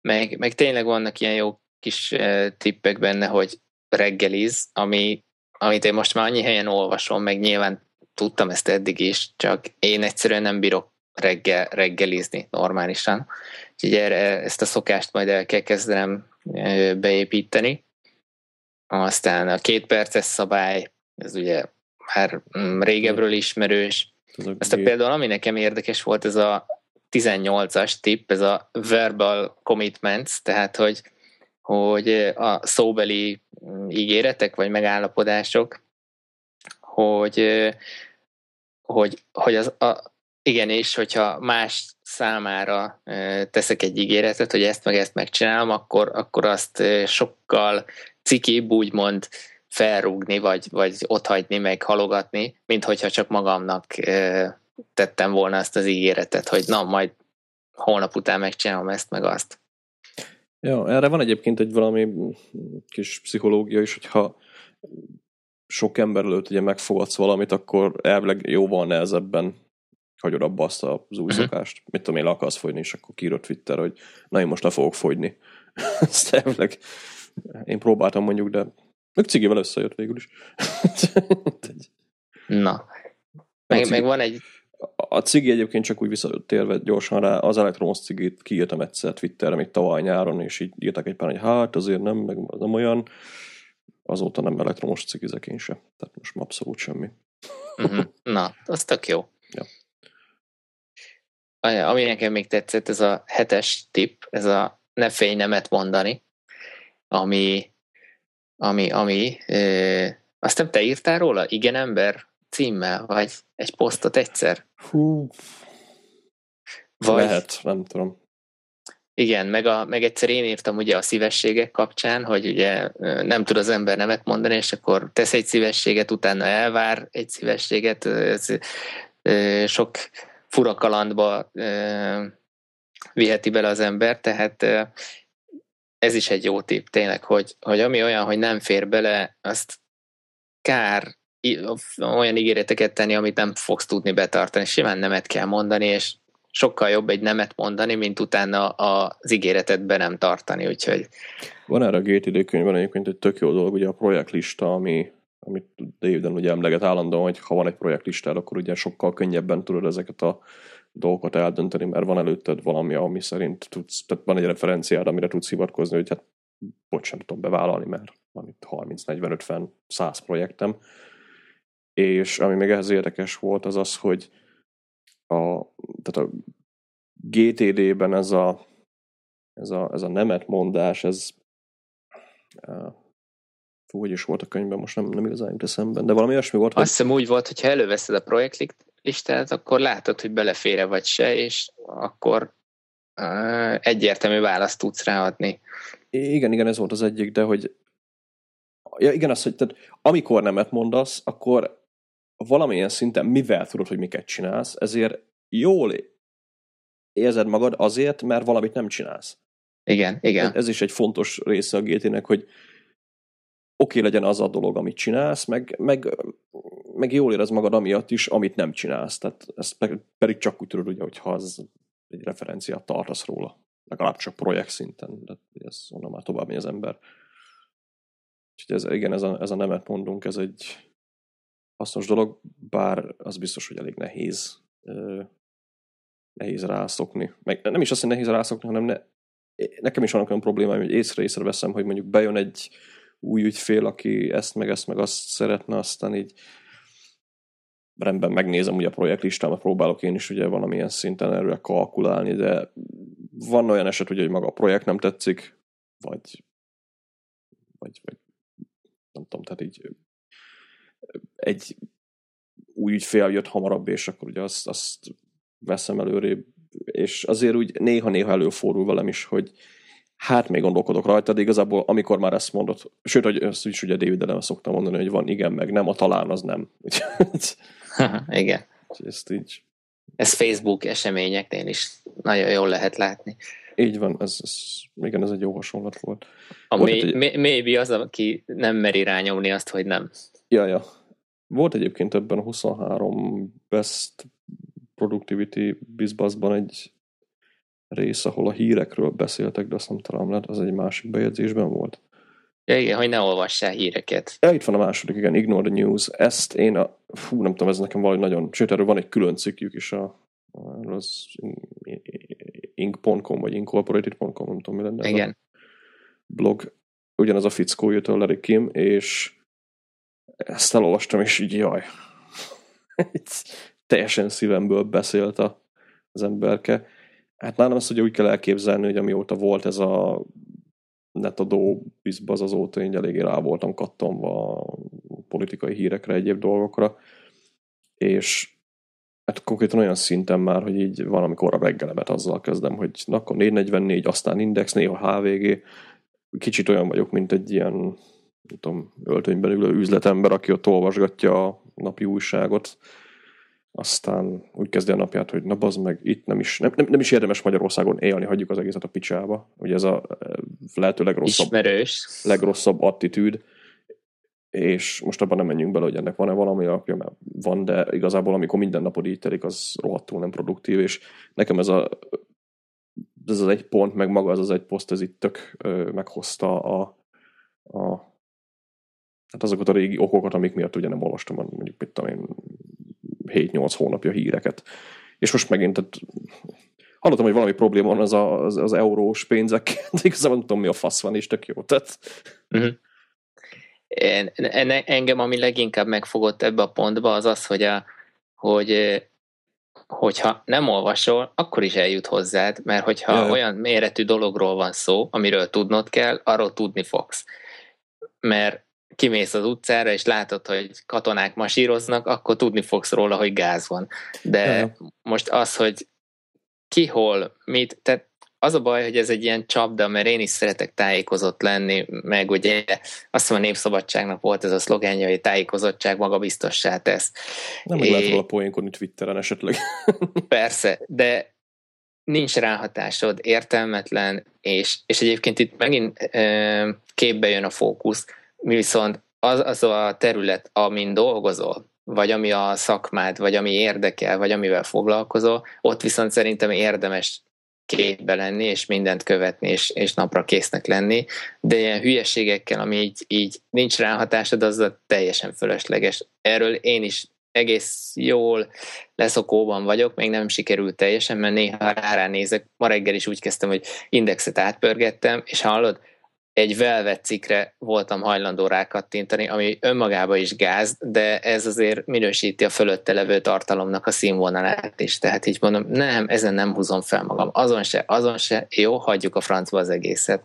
[0.00, 2.14] meg, meg tényleg vannak ilyen jó kis
[2.58, 7.82] tippek benne, hogy reggeliz, ami, amit én most már annyi helyen olvasom, meg nyilván
[8.14, 13.26] tudtam ezt eddig is, csak én egyszerűen nem bírok reggel, reggelizni normálisan.
[13.72, 16.28] Úgyhogy erre, ezt a szokást majd el kell kezdenem
[16.96, 17.84] beépíteni.
[18.86, 21.64] Aztán a két perces szabály, ez ugye
[22.14, 24.14] már mm, régebről ismerős.
[24.58, 26.66] Aztán például ami nekem érdekes volt, ez a
[27.10, 31.02] 18-as tipp, ez a verbal commitments, tehát hogy,
[31.62, 35.83] hogy a szóbeli mm, ígéretek vagy megállapodások,
[36.94, 37.68] hogy,
[38.82, 43.02] hogy, hogy az, a, igen, és hogyha más számára
[43.50, 47.84] teszek egy ígéretet, hogy ezt meg ezt megcsinálom, akkor, akkor azt sokkal
[48.22, 49.28] cikibb úgymond
[49.68, 53.84] felrúgni, vagy, vagy otthagyni, meg halogatni, mint hogyha csak magamnak
[54.94, 57.10] tettem volna azt az ígéretet, hogy na, majd
[57.72, 59.58] holnap után megcsinálom ezt, meg azt.
[60.60, 62.08] Ja, erre van egyébként egy valami
[62.88, 64.36] kis pszichológia is, hogyha
[65.74, 69.54] sok ember előtt ugye megfogadsz valamit, akkor elvileg jóval nehezebben
[70.20, 71.30] hagyod abba azt az új uh-huh.
[71.30, 71.82] szokást.
[71.90, 74.70] Mit tudom én, le akarsz fogyni, és akkor kiírod Twitter, hogy na én most le
[74.70, 75.36] fogok fogyni.
[76.00, 76.78] Ezt elvileg
[77.64, 78.66] én próbáltam mondjuk, de
[79.14, 80.28] meg cigivel összejött végül is.
[82.46, 82.84] na.
[83.66, 84.40] Meg, meg van egy...
[84.96, 89.70] A cigi egyébként csak úgy visszatérve gyorsan rá, az elektromos cigit kiírtam egyszer Twitterre még
[89.70, 93.08] tavaly nyáron, és így írtak egy pár, hogy hát azért nem, meg az nem olyan.
[94.06, 95.76] Azóta nem elektromos cigizek én sem.
[95.96, 97.08] Tehát most már abszolút semmi.
[97.76, 98.04] Uh-huh.
[98.22, 99.28] Na, az tök jó.
[99.50, 99.64] Ja
[101.64, 106.22] ami nekem még tetszett, ez a hetes tipp, ez a ne félj nemet mondani,
[107.08, 107.72] ami,
[108.56, 110.06] ami, ami ö,
[110.38, 111.48] azt nem te írtál róla?
[111.48, 114.66] Igen ember címmel, vagy egy posztot egyszer?
[114.90, 115.28] Hú,
[116.96, 118.22] vagy, lehet, nem tudom.
[119.14, 122.90] Igen, meg, a, meg egyszer én írtam ugye a szívességek kapcsán, hogy ugye
[123.22, 128.06] nem tud az ember nemet mondani, és akkor tesz egy szívességet, utána elvár egy szívességet,
[128.06, 128.46] ez,
[129.66, 129.90] sok
[130.48, 132.24] fura kalandba ö,
[133.12, 134.62] viheti bele az ember, tehát
[135.98, 139.78] ez is egy jó tipp tényleg, hogy, hogy ami olyan, hogy nem fér bele, azt
[140.62, 141.16] kár
[141.98, 144.64] olyan ígéreteket tenni, amit nem fogsz tudni betartani.
[144.64, 146.14] Simán nemet kell mondani, és
[146.54, 151.08] sokkal jobb egy nemet mondani, mint utána az ígéretet be nem tartani, úgyhogy...
[151.66, 155.68] Van erre a GTD könyvben egyébként egy tök jó dolog, ugye a projektlista, ami, amit
[156.00, 160.22] David ugye emleget állandóan, hogy ha van egy projektlistád, akkor ugye sokkal könnyebben tudod ezeket
[160.22, 160.40] a
[160.92, 165.48] dolgokat eldönteni, mert van előtted valami, ami szerint tudsz, tehát van egy referenciád, amire tudsz
[165.48, 166.22] hivatkozni, hogy hát
[166.88, 170.76] bocs, sem tudom bevállalni, mert van itt 30, 40, 50, 100 projektem.
[171.94, 174.30] És ami még ehhez érdekes volt, az az, hogy
[175.26, 175.64] a,
[176.02, 176.30] tehát a
[177.12, 178.66] GTD-ben ez a,
[179.54, 181.30] ez a, ez a nemet mondás, ez
[183.86, 186.58] fú, hogy is volt a könyvben, most nem, nem igazán jut eszembe, de valami olyasmi
[186.58, 186.74] volt.
[186.74, 191.34] Azt hiszem úgy volt, hogy ha előveszed a projektlistát, akkor látod, hogy belefére vagy se,
[191.34, 192.54] és akkor
[193.20, 195.60] uh, egyértelmű választ tudsz ráadni.
[196.10, 197.76] Igen, igen, ez volt az egyik, de hogy
[198.98, 201.83] ja, igen, az, hogy tehát, amikor nemet mondasz, akkor
[202.36, 205.92] valamilyen szinten mivel tudod, hogy miket csinálsz, ezért jól
[207.12, 209.38] érzed magad azért, mert valamit nem csinálsz.
[209.84, 210.52] Igen, igen.
[210.54, 212.48] Ez, is egy fontos része a GT-nek, hogy
[213.76, 216.16] oké legyen az a dolog, amit csinálsz, meg, meg,
[216.94, 219.18] meg jól érez magad amiatt is, amit nem csinálsz.
[219.18, 219.76] Tehát ezt
[220.18, 221.68] pedig csak úgy tudod, ugye, hogyha az
[222.08, 223.62] egy referenciát tartasz róla.
[223.84, 226.98] Legalább csak projekt szinten, de ez onnan már tovább megy az ember.
[228.52, 230.88] Úgyhogy ez, igen, ez a, ez a nemet mondunk, ez egy
[231.76, 234.62] hasznos dolog, bár az biztos, hogy elég nehéz
[236.34, 237.32] nehéz rászokni.
[237.42, 239.00] Meg nem is azt, hogy nehéz rászokni, hanem ne,
[239.80, 242.70] nekem is vannak olyan problémáim, hogy észre-észre veszem, hogy mondjuk bejön egy
[243.20, 246.32] új ügyfél, aki ezt meg ezt meg azt szeretne, aztán így
[247.96, 252.72] rendben megnézem ugye a projektlistámat, próbálok én is ugye valamilyen szinten erről kalkulálni, de
[253.30, 255.58] van olyan eset, ugye, hogy maga a projekt nem tetszik,
[255.98, 256.44] vagy,
[257.78, 258.18] vagy, vagy
[259.12, 259.96] nem tudom, tehát így
[261.36, 261.76] egy
[262.74, 264.98] új ügyfél jött hamarabb, és akkor ugye azt, azt
[265.58, 266.44] veszem előrébb,
[266.84, 269.52] és azért úgy néha-néha előfordul velem is, hogy
[270.16, 273.96] hát még gondolkodok rajta, de igazából amikor már ezt mondod, sőt, hogy ezt is ugye
[273.96, 276.68] David Elem szoktam mondani, hogy van igen, meg nem, a talán az nem.
[278.28, 278.64] igen.
[279.04, 279.62] Ezt így.
[280.16, 281.92] Ez Facebook eseményeknél is
[282.22, 283.36] nagyon jól lehet látni.
[283.76, 284.54] Így van, ez, ez
[285.02, 286.26] igen, ez egy jó hasonlat volt.
[286.68, 287.36] A volt may, egy...
[287.36, 290.10] maybe az, aki nem meri rányomni azt, hogy nem.
[290.48, 290.84] Ja, ja.
[291.54, 294.26] Volt egyébként ebben a 23 Best
[294.94, 296.92] Productivity bizbaszban egy
[297.88, 302.00] rész, ahol a hírekről beszéltek, de azt nem talán lehet, az egy másik bejegyzésben volt.
[302.64, 304.36] Ja, igen, hogy ne olvassál híreket.
[304.40, 306.08] Ja, itt van a második, igen, Ignore the News.
[306.08, 309.36] Ezt én, a, fú, nem tudom, ez nekem valahogy nagyon, sőt, erről van egy külön
[309.36, 310.18] cikkjük is a,
[310.82, 311.26] az
[312.74, 315.08] ink.com vagy incorporated.com, nem tudom, mi lenne.
[315.08, 315.36] Igen.
[316.26, 316.72] blog.
[317.16, 319.38] Ugyanaz a fickó jött a Larry Kim, és
[320.36, 321.82] ezt elolvastam, és így jaj.
[323.86, 325.62] teljesen szívemből beszélt a,
[326.12, 326.86] az emberke.
[327.36, 330.22] Hát nálam azt ugye úgy kell elképzelni, hogy amióta volt ez a
[331.12, 334.76] netadó bizbaz azóta én eléggé rá voltam kattomva a
[335.28, 336.96] politikai hírekre, egyéb dolgokra,
[337.94, 338.56] és
[339.24, 343.16] hát konkrétan olyan szinten már, hogy így van, amikor a reggelemet azzal kezdem, hogy na
[343.16, 345.62] akkor 444, aztán Index, néha HVG,
[346.38, 347.96] kicsit olyan vagyok, mint egy ilyen
[348.48, 352.78] nem tudom, öltönyben ülő üzletember, aki ott olvasgatja a napi újságot,
[353.72, 357.00] aztán úgy kezdi a napját, hogy na bazd meg, itt nem is, nem, nem, nem
[357.00, 359.50] is érdemes Magyarországon élni, hagyjuk az egészet a picsába.
[359.56, 360.28] Ugye ez a eh,
[360.74, 362.20] lehető legrosszabb, Ismerős.
[362.24, 363.42] legrosszabb attitűd,
[364.50, 368.34] és most abban nem menjünk bele, hogy ennek van-e valami alapja, mert van, de igazából
[368.34, 371.00] amikor minden napod így telik, az rohadtul nem produktív, és
[371.34, 371.88] nekem ez a
[373.26, 376.60] ez az egy pont, meg maga az az egy poszt, ez itt tök ö, meghozta
[376.60, 376.96] a,
[377.78, 378.13] a
[379.34, 382.26] hát azokat a régi okokat, amik miatt ugye nem olvastam, mondjuk mit tudom én,
[383.26, 384.62] 7-8 hónapja híreket.
[385.18, 385.98] És most megint, tehát
[386.98, 390.60] hallottam, hogy valami probléma van az, a, az, az eurós pénzek, de igazából nem tudom,
[390.60, 391.62] mi a fasz van, és tök jó.
[391.62, 391.98] Tehát...
[392.50, 392.72] Uh-huh.
[394.84, 397.84] Engem, ami leginkább megfogott ebbe a pontba, az az, hogy, a,
[398.34, 399.02] hogy
[399.86, 403.30] hogyha nem olvasol, akkor is eljut hozzád, mert hogyha Jaj.
[403.30, 407.24] olyan méretű dologról van szó, amiről tudnod kell, arról tudni fogsz.
[408.20, 408.63] Mert
[408.96, 413.88] kimész az utcára, és látod, hogy katonák masíroznak, akkor tudni fogsz róla, hogy gáz van.
[414.22, 414.76] De ja.
[415.02, 415.86] most az, hogy
[416.68, 418.08] ki hol, mit, tehát
[418.44, 422.30] az a baj, hogy ez egy ilyen csapda, mert én is szeretek tájékozott lenni, meg
[422.30, 422.64] ugye
[423.10, 427.12] azt hiszem a Népszabadságnak volt ez a szlogenja, hogy tájékozottság magabiztossá tesz.
[427.64, 429.56] Nem, hogy lehet róla poénkodni Twitteren esetleg.
[430.28, 431.34] Persze, de
[432.04, 438.04] nincs ráhatásod, értelmetlen, és, és egyébként itt megint e, képbe jön a fókusz,
[438.44, 444.30] viszont az, az a terület, amin dolgozol, vagy ami a szakmád, vagy ami érdekel, vagy
[444.30, 447.22] amivel foglalkozol, ott viszont szerintem érdemes
[447.66, 451.04] képbe lenni, és mindent követni, és, és napra késznek lenni,
[451.40, 456.06] de ilyen hülyeségekkel, ami így, így nincs ráhatásod, az a teljesen fölösleges.
[456.20, 458.52] Erről én is egész jól
[458.94, 462.46] leszokóban vagyok, még nem sikerült teljesen, mert néha rá nézek.
[462.56, 465.80] Ma reggel is úgy kezdtem, hogy indexet átpörgettem, és hallod,
[466.34, 472.48] egy velvet cikre voltam hajlandó rákattintani, ami önmagában is gáz, de ez azért minősíti a
[472.48, 474.98] fölötte levő tartalomnak a színvonalát is.
[474.98, 477.30] Tehát így mondom, nem, ezen nem húzom fel magam.
[477.32, 480.24] Azon se, azon se, jó, hagyjuk a francba az egészet.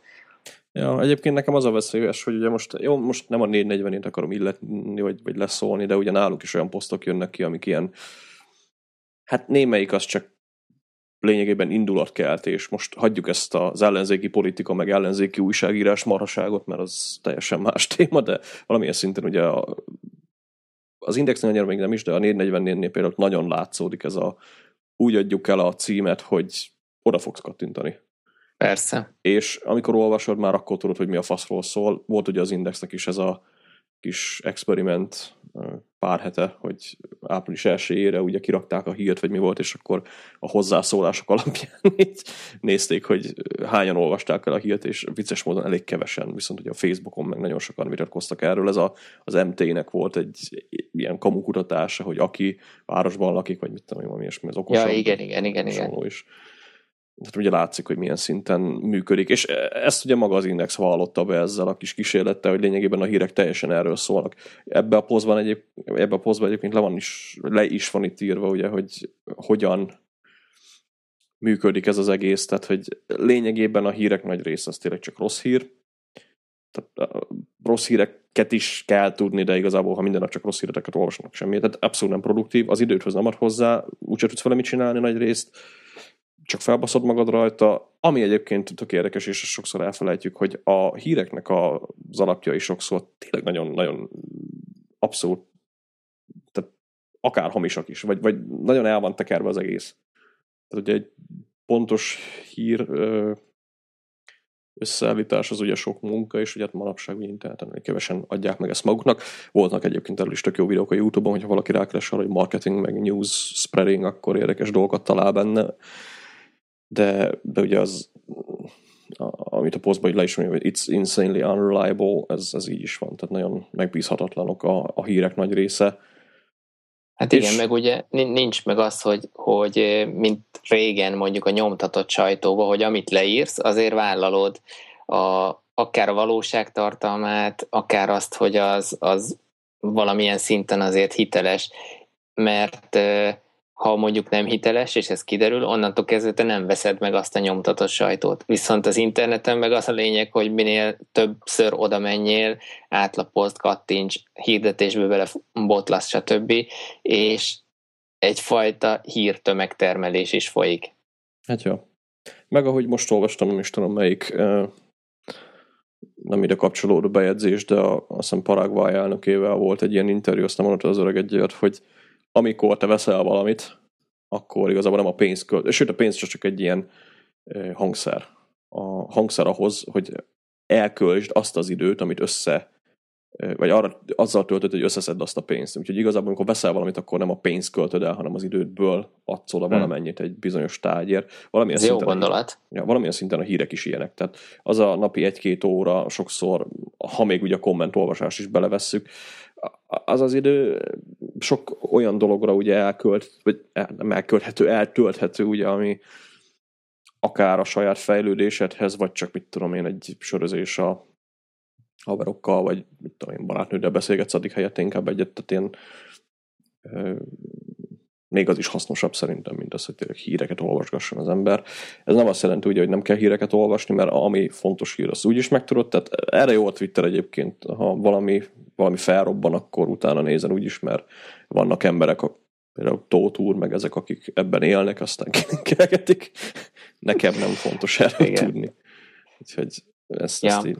[0.71, 4.31] Ja, egyébként nekem az a veszélyes, hogy ugye most, jó, most nem a 440-ét akarom
[4.31, 7.93] illetni, vagy, vagy leszólni, de ugye náluk is olyan posztok jönnek ki, amik ilyen,
[9.23, 10.37] hát némelyik az csak
[11.19, 12.67] lényegében indulatkeltés.
[12.67, 18.21] Most hagyjuk ezt az ellenzéki politika, meg ellenzéki újságírás marhaságot, mert az teljesen más téma,
[18.21, 19.75] de valamilyen szinten ugye a,
[20.99, 24.37] az Index annyira még nem is, de a 444-nél például nagyon látszódik ez a
[24.95, 27.99] úgy adjuk el a címet, hogy oda fogsz kattintani.
[28.57, 29.13] Persze.
[29.21, 32.03] És amikor olvasod, már akkor tudod, hogy mi a faszról szól.
[32.05, 33.41] Volt ugye az Indexnek is ez a
[33.99, 35.33] kis experiment
[35.99, 40.01] pár hete, hogy április elsőjére ugye kirakták a hírt, vagy mi volt, és akkor
[40.39, 42.21] a hozzászólások alapján így
[42.61, 43.33] nézték, hogy
[43.65, 47.39] hányan olvasták el a hírt, és vicces módon elég kevesen, viszont ugye a Facebookon meg
[47.39, 48.67] nagyon sokan vitatkoztak erről.
[48.67, 54.03] Ez a, az MT-nek volt egy ilyen kamukutatása, hogy aki városban lakik, vagy mit tudom,
[54.03, 54.87] valami ilyesmi, az okosabb.
[54.87, 56.05] Ja, igen, igen, igen, igen.
[56.05, 56.25] Is
[57.19, 61.39] tehát ugye látszik, hogy milyen szinten működik, és ezt ugye maga az Index vallotta be
[61.39, 64.35] ezzel a kis kísérlettel, hogy lényegében a hírek teljesen erről szólnak.
[64.65, 68.21] Ebbe a posztban, egyéb, ebbe a posztban egyébként le, van is, le is van itt
[68.21, 69.91] írva, ugye, hogy hogyan
[71.37, 75.41] működik ez az egész, tehát hogy lényegében a hírek nagy része az tényleg csak rossz
[75.41, 75.69] hír,
[76.71, 77.17] tehát
[77.63, 81.59] rossz híreket is kell tudni, de igazából, ha minden nap csak rossz híreket olvasnak semmi,
[81.59, 85.17] tehát abszolút nem produktív, az időthöz nem ad hozzá, úgyse tudsz vele mit csinálni nagy
[85.17, 85.57] részt,
[86.49, 92.23] csak felbaszod magad rajta, ami egyébként tök érdekes, és sokszor elfelejtjük, hogy a híreknek az
[92.43, 94.09] is sokszor tényleg nagyon-nagyon
[94.99, 95.39] abszolút,
[96.51, 96.71] tehát
[97.19, 99.95] akár hamisak is, vagy, vagy nagyon el van tekerve az egész.
[100.67, 101.11] Tehát ugye egy
[101.65, 102.19] pontos
[102.53, 102.89] hír
[104.73, 108.83] összeállítás az ugye sok munka, és ugye hát manapság ugye interneten kevesen adják meg ezt
[108.83, 109.21] maguknak.
[109.51, 112.79] Voltak egyébként erről is tök jó videók a Youtube-on, hogyha valaki rákeres arra, hogy marketing
[112.79, 115.75] meg news spreading, akkor érdekes dolgokat talál benne
[116.89, 118.09] de, de ugye az,
[119.33, 123.15] amit a posztban le is mondja, hogy it's insanely unreliable, ez, ez így is van,
[123.15, 125.99] tehát nagyon megbízhatatlanok a, a hírek nagy része.
[127.13, 132.67] Hát igen, meg ugye nincs meg az, hogy, hogy mint régen mondjuk a nyomtatott sajtóban,
[132.67, 134.61] hogy amit leírsz, azért vállalod
[135.05, 139.37] a, akár a valóság tartalmát, akár azt, hogy az, az
[139.79, 141.69] valamilyen szinten azért hiteles,
[142.33, 142.99] mert
[143.79, 147.39] ha mondjuk nem hiteles, és ez kiderül, onnantól kezdve te nem veszed meg azt a
[147.39, 148.43] nyomtatott sajtót.
[148.45, 152.57] Viszont az interneten meg az a lényeg, hogy minél többször oda menjél,
[152.89, 156.53] átlapozd, kattints, hirdetésbe bele botlasz, stb.
[157.01, 157.57] És
[158.17, 160.95] egyfajta hírtömegtermelés is folyik.
[161.47, 161.87] Hát jó.
[162.47, 164.35] Meg ahogy most olvastam, nem is tudom melyik
[166.23, 170.57] nem ide kapcsolódó bejegyzés, de a, azt hiszem Paraguay elnökével volt egy ilyen interjú, azt
[170.57, 171.81] nem mondta az öreg egyet, hogy
[172.31, 173.77] amikor te veszel valamit,
[174.27, 176.89] akkor igazából nem a pénz költ, sőt a pénz csak egy ilyen
[177.73, 178.25] hangszer.
[178.69, 180.11] A hangszer ahhoz, hogy
[180.65, 182.69] elköltsd azt az időt, amit össze
[183.55, 185.77] vagy arra, azzal töltöd, hogy összeszed azt a pénzt.
[185.77, 189.53] Úgyhogy igazából, amikor veszel valamit, akkor nem a pénzt költöd el, hanem az idődből adsz
[189.53, 189.73] oda hmm.
[189.73, 191.31] valamennyit egy bizonyos tárgyért.
[191.49, 192.57] Valamilyen Ez szinten, jó gondolat.
[192.69, 194.13] Ja, valamilyen szinten a hírek is ilyenek.
[194.13, 199.09] Tehát az a napi egy-két óra sokszor, ha még ugye a kommentolvasás is belevesszük,
[199.87, 200.81] az az idő
[201.39, 203.65] sok olyan dologra ugye elkölt, vagy
[203.97, 205.99] nem elkölthető, eltölthető ugye, ami
[207.19, 211.07] akár a saját fejlődésedhez, vagy csak mit tudom én, egy sörözés a
[212.03, 215.75] haverokkal, vagy mit tudom én, barátnőddel beszélgetsz, addig helyett inkább egyet, tehát ilyen
[218.29, 221.63] még az is hasznosabb szerintem, mint az, hogy tényleg híreket olvasgasson az ember.
[222.05, 225.25] Ez nem azt jelenti ugye, hogy nem kell híreket olvasni, mert ami fontos hír, azt
[225.25, 225.87] úgyis megtudod.
[225.87, 228.41] Tehát erre jó a Twitter egyébként, ha valami,
[228.75, 231.05] valami felrobban, akkor utána nézen úgyis, mert
[231.47, 232.19] vannak emberek,
[232.73, 236.31] például Tóth úr, meg ezek, akik ebben élnek, aztán kilinkelgetik.
[236.99, 238.45] Nekem nem fontos erről Igen.
[238.45, 238.73] tudni.
[239.39, 240.55] Úgyhogy ezt, ja.
[240.55, 240.77] ezt így...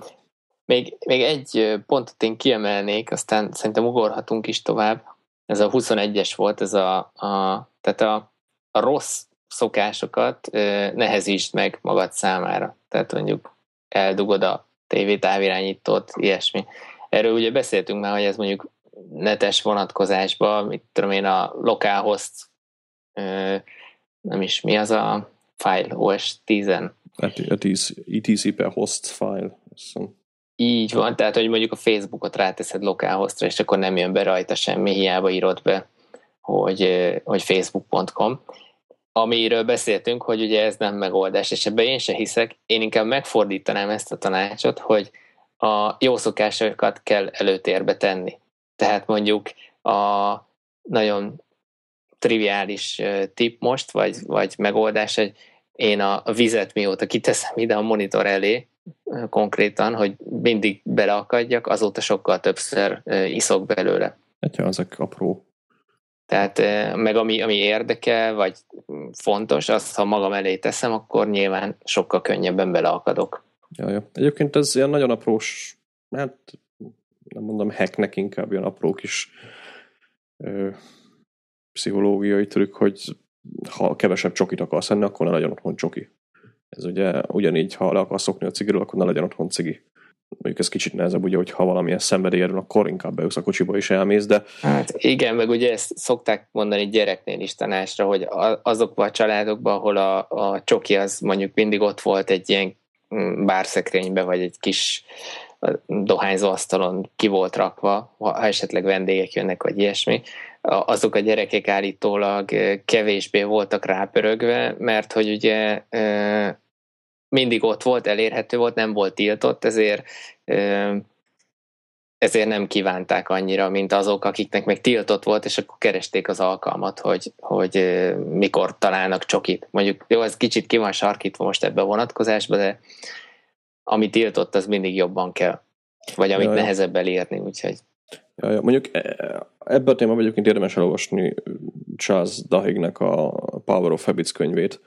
[0.66, 5.04] Még, még egy pontot én kiemelnék, aztán szerintem ugorhatunk is tovább.
[5.50, 8.34] Ez a 21-es volt, ez a, a tehát a,
[8.72, 10.48] a rossz szokásokat
[10.96, 12.78] nehezítsd meg magad számára.
[12.88, 13.56] Tehát mondjuk
[13.88, 16.66] eldugod a TV távirányítót, ilyesmi.
[17.10, 18.72] Erről ugye beszéltünk már, hogy ez mondjuk
[19.12, 22.34] netes vonatkozásban, mit tudom én, a localhost,
[24.22, 26.92] nem is mi az a file, OS 10-en.
[28.12, 29.58] ETC per host file.
[30.62, 34.56] Így van, tehát hogy mondjuk a Facebookot ráteszed localhostra, és akkor nem jön be rajta
[34.56, 35.90] semmi, hiába írod be,
[36.42, 38.42] hogy, hogy facebook.com.
[39.12, 43.90] Amiről beszéltünk, hogy ugye ez nem megoldás, és ebben én se hiszek, én inkább megfordítanám
[43.90, 45.12] ezt a tanácsot, hogy
[45.58, 48.38] a jó szokásokat kell előtérbe tenni.
[48.76, 49.50] Tehát mondjuk
[49.82, 50.34] a
[50.82, 51.44] nagyon
[52.18, 53.02] triviális
[53.34, 55.34] tip most, vagy, vagy megoldás, hogy
[55.80, 58.68] én a vizet mióta kiteszem ide a monitor elé,
[59.30, 64.18] konkrétan, hogy mindig beleakadjak, azóta sokkal többször iszok belőle.
[64.40, 65.46] Hát ja, ezek apró.
[66.26, 66.58] Tehát
[66.96, 68.58] meg ami, ami érdekel, vagy
[69.12, 73.46] fontos, azt ha magam elé teszem, akkor nyilván sokkal könnyebben beleakadok.
[73.70, 74.10] Ja, ja.
[74.14, 75.78] Egyébként ez ilyen nagyon aprós,
[76.12, 76.38] hát
[77.30, 79.32] nem mondom hacknek, inkább ilyen apró kis
[80.38, 80.70] ö,
[81.72, 83.18] pszichológiai trükk, hogy
[83.70, 86.10] ha kevesebb csokit akarsz enni, akkor ne legyen otthon csoki.
[86.70, 89.82] Ez ugye ugyanígy, ha le akarsz szokni a cigiről, akkor ne legyen otthon cigi.
[90.30, 93.78] Mondjuk ez kicsit nehezebb, ugye, hogy ha valamilyen szenvedélyed van, akkor inkább beülsz a kocsiba
[93.78, 94.44] és elmész, de...
[94.62, 98.28] Hát igen, meg ugye ezt szokták mondani gyereknél is tanácsra, hogy
[98.64, 102.76] azokban a családokban, ahol a, a csoki az mondjuk mindig ott volt egy ilyen
[103.16, 105.04] mm, bárszekrénybe, vagy egy kis
[105.88, 110.22] dohányzó asztalon ki volt rakva, ha esetleg vendégek jönnek, vagy ilyesmi,
[110.62, 112.50] azok a gyerekek állítólag
[112.86, 115.84] kevésbé voltak rápörögve, mert hogy ugye
[117.30, 120.04] mindig ott volt, elérhető volt, nem volt tiltott, ezért
[122.20, 127.00] ezért nem kívánták annyira, mint azok, akiknek meg tiltott volt, és akkor keresték az alkalmat,
[127.00, 127.76] hogy, hogy
[128.30, 129.68] mikor találnak csokit.
[129.72, 132.80] Mondjuk, jó, ez kicsit ki van sarkítva most ebbe a vonatkozásba, de
[133.84, 135.62] ami tiltott, az mindig jobban kell.
[136.16, 137.78] Vagy amit ja, nehezebb elérni, úgyhogy.
[138.36, 138.62] Ja, ja.
[138.62, 141.34] Mondjuk e, ebben a témában egyébként érdemes elolvasni
[141.96, 143.32] Charles Duhiggnek a
[143.66, 144.82] Power of Habits könyvét.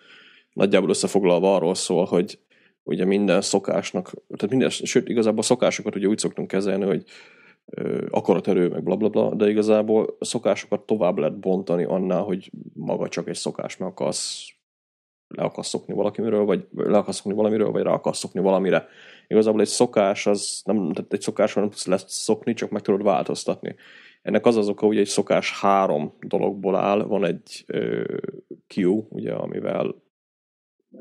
[0.53, 2.39] Nagyjából összefoglalva arról szól, hogy
[2.83, 7.05] ugye minden szokásnak, tehát minden, sőt igazából szokásokat ugye úgy szoktunk kezelni, hogy
[8.11, 13.29] akaraterő, meg blablabla, bla, bla, de igazából szokásokat tovább lehet bontani annál, hogy maga csak
[13.29, 14.53] egy szokás, mert akarsz
[15.29, 18.89] le akarsz szokni valamiről, vagy le akarsz szokni valamiről, vagy rá akarsz szokni valamire.
[19.33, 23.75] Igazából egy szokás, az nem, tehát egy szokásról nem tudsz leszokni, csak meg tudod változtatni.
[24.23, 27.03] Ennek az az oka, hogy egy szokás három dologból áll.
[27.03, 28.05] Van egy ö,
[28.77, 29.95] Q, ugye, amivel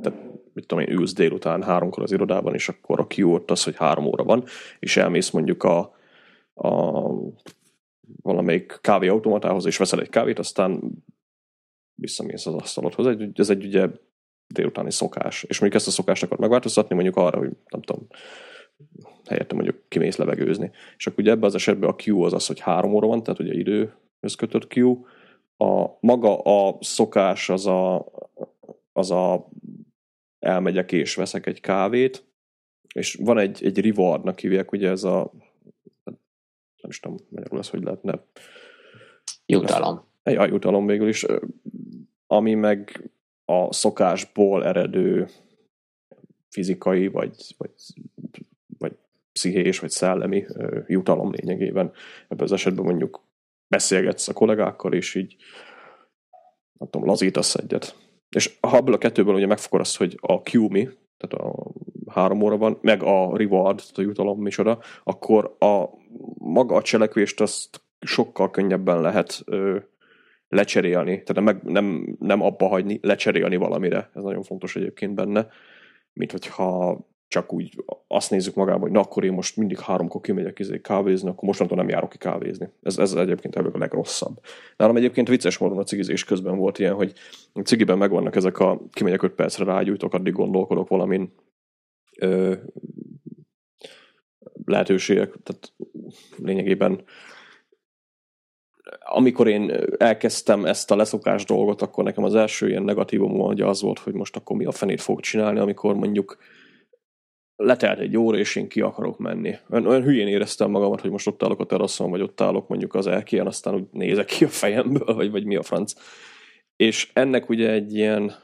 [0.01, 0.19] tehát,
[0.53, 3.75] mit tudom én, ülsz délután háromkor az irodában, és akkor a Q ott az, hogy
[3.75, 4.43] három óra van,
[4.79, 5.79] és elmész mondjuk a,
[6.53, 7.03] a
[8.21, 10.81] valamelyik kávéautomatához, és veszel egy kávét, aztán
[11.93, 13.17] visszamész az asztalodhoz.
[13.33, 13.87] Ez egy ugye
[14.51, 15.43] délutáni szokás.
[15.43, 18.07] És mondjuk ezt a szokást akar megváltoztatni, mondjuk arra, hogy nem tudom,
[19.25, 20.71] helyette mondjuk kimész levegőzni.
[20.97, 23.39] És akkor ugye ebben az esetben a Q az az, hogy három óra van, tehát
[23.39, 25.05] ugye időhöz kötött Q.
[25.57, 28.05] A, maga a szokás az a,
[28.93, 29.47] az a
[30.39, 32.25] elmegyek és veszek egy kávét,
[32.93, 35.31] és van egy, egy rewardnak hívják, ugye ez a
[36.81, 38.25] nem is tudom, magyarul az, hogy lehetne
[39.45, 40.03] jutalom.
[40.23, 41.25] Egy jutalom végül is,
[42.27, 43.10] ami meg
[43.59, 45.27] a szokásból eredő
[46.49, 47.71] fizikai, vagy, vagy,
[48.77, 48.95] vagy
[49.31, 50.45] pszichés, vagy szellemi
[50.87, 51.91] jutalom lényegében.
[52.27, 53.23] Ebben az esetben mondjuk
[53.67, 55.35] beszélgetsz a kollégákkal, és így
[56.79, 57.95] nem tudom, lazítasz egyet.
[58.29, 61.71] És ha a kettőből ugye megfogod azt, hogy a Q mi, tehát a
[62.07, 65.85] három óra van, meg a reward, tehát a jutalom micsoda, akkor a
[66.37, 69.77] maga a cselekvést azt sokkal könnyebben lehet ö,
[70.51, 74.09] lecserélni, tehát nem, nem, nem abba hagyni, lecserélni valamire.
[74.13, 75.47] Ez nagyon fontos egyébként benne,
[76.13, 80.59] mint hogyha csak úgy azt nézzük magában, hogy na akkor én most mindig háromkor kimegyek
[80.59, 82.69] izé kávézni, akkor mostantól nem járok ki kávézni.
[82.81, 84.39] Ez, ez egyébként a legrosszabb.
[84.77, 87.13] Nálam egyébként vicces módon a cigizés közben volt ilyen, hogy
[87.53, 91.33] a cigiben megvannak ezek a kimegyek öt percre rágyújtok, addig gondolkodok valamin
[92.19, 92.53] ö,
[94.65, 95.73] lehetőségek, tehát
[96.37, 97.03] lényegében
[98.99, 103.81] amikor én elkezdtem ezt a leszokás dolgot, akkor nekem az első ilyen negatívum hogy az
[103.81, 106.37] volt, hogy most akkor mi a fenét fog csinálni, amikor mondjuk
[107.55, 109.55] letelt egy óra, és én ki akarok menni.
[109.69, 113.07] Olyan, hülyén éreztem magamat, hogy most ott állok a teraszon, vagy ott állok mondjuk az
[113.07, 115.93] elkén, aztán úgy nézek ki a fejemből, vagy, vagy mi a franc.
[116.75, 118.35] És ennek ugye egy ilyen,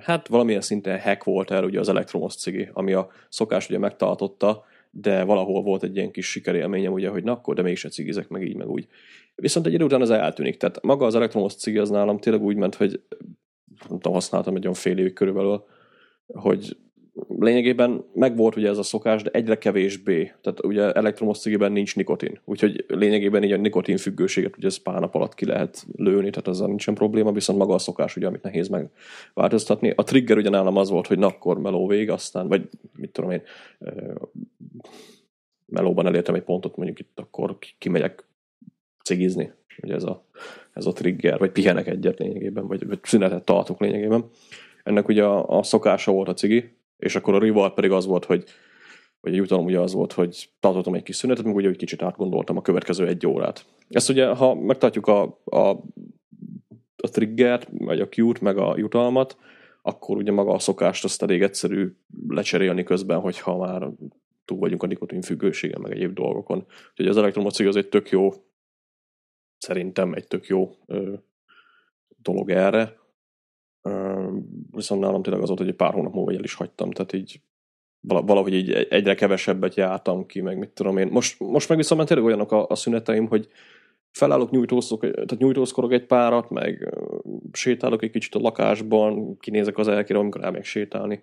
[0.00, 4.64] hát valamilyen szinten hack volt el ugye az elektromos cigi, ami a szokás ugye megtartotta,
[5.00, 8.42] de valahol volt egy ilyen kis sikerélményem, ugye, hogy na akkor, de mégse cigizek meg
[8.42, 8.86] így, meg úgy.
[9.34, 10.56] Viszont egy idő után ez eltűnik.
[10.56, 13.00] Tehát maga az elektromos cigi az nálam tényleg úgy ment, hogy
[13.88, 15.64] nem tudom, használtam egy olyan fél évig körülbelül,
[16.26, 16.76] hogy
[17.38, 20.32] lényegében megvolt ugye ez a szokás, de egyre kevésbé.
[20.40, 22.40] Tehát ugye elektromos cigiben nincs nikotin.
[22.44, 26.48] Úgyhogy lényegében így a nikotin függőséget ugye ez pár nap alatt ki lehet lőni, tehát
[26.48, 29.92] ezzel nincsen probléma, viszont maga a szokás ugye, amit nehéz megváltoztatni.
[29.96, 33.30] A trigger ugye nálam az volt, hogy na akkor meló vég, aztán, vagy mit tudom
[33.30, 33.42] én,
[35.66, 38.24] melóban elértem egy pontot, mondjuk itt akkor kimegyek
[39.04, 39.52] cigizni.
[39.82, 40.24] Ugye ez a,
[40.72, 44.24] ez a trigger, vagy pihenek egyet lényegében, vagy, vagy szünetet tartok lényegében.
[44.82, 48.24] Ennek ugye a, a szokása volt a cigi, és akkor a rival pedig az volt,
[48.24, 48.44] hogy
[49.20, 52.02] vagy a jutalom ugye az volt, hogy tartottam egy kis szünetet, meg ugye egy kicsit
[52.02, 53.66] átgondoltam a következő egy órát.
[53.88, 55.58] Ezt ugye, ha megtartjuk a, a,
[56.96, 59.36] a triggert, vagy a cue meg a jutalmat,
[59.82, 61.96] akkor ugye maga a szokást azt elég egyszerű
[62.28, 63.88] lecserélni közben, hogyha már
[64.44, 66.66] túl vagyunk a nikotin függőségen, meg egyéb dolgokon.
[66.90, 68.30] Úgyhogy az elektromocig az egy tök jó,
[69.58, 71.14] szerintem egy tök jó ö,
[72.22, 72.96] dolog erre
[74.70, 77.40] viszont nálam tényleg az volt, hogy egy pár hónap múlva el is hagytam, tehát így
[78.06, 81.08] valahogy így egyre kevesebbet jártam ki, meg mit tudom én.
[81.10, 83.48] Most, most meg viszont tényleg olyanok a, a szüneteim, hogy
[84.10, 86.94] felállok, nyújtózok, tehát nyújtózkorok egy párat, meg
[87.52, 91.22] sétálok egy kicsit a lakásban, kinézek az elkére, amikor elmegyek sétálni.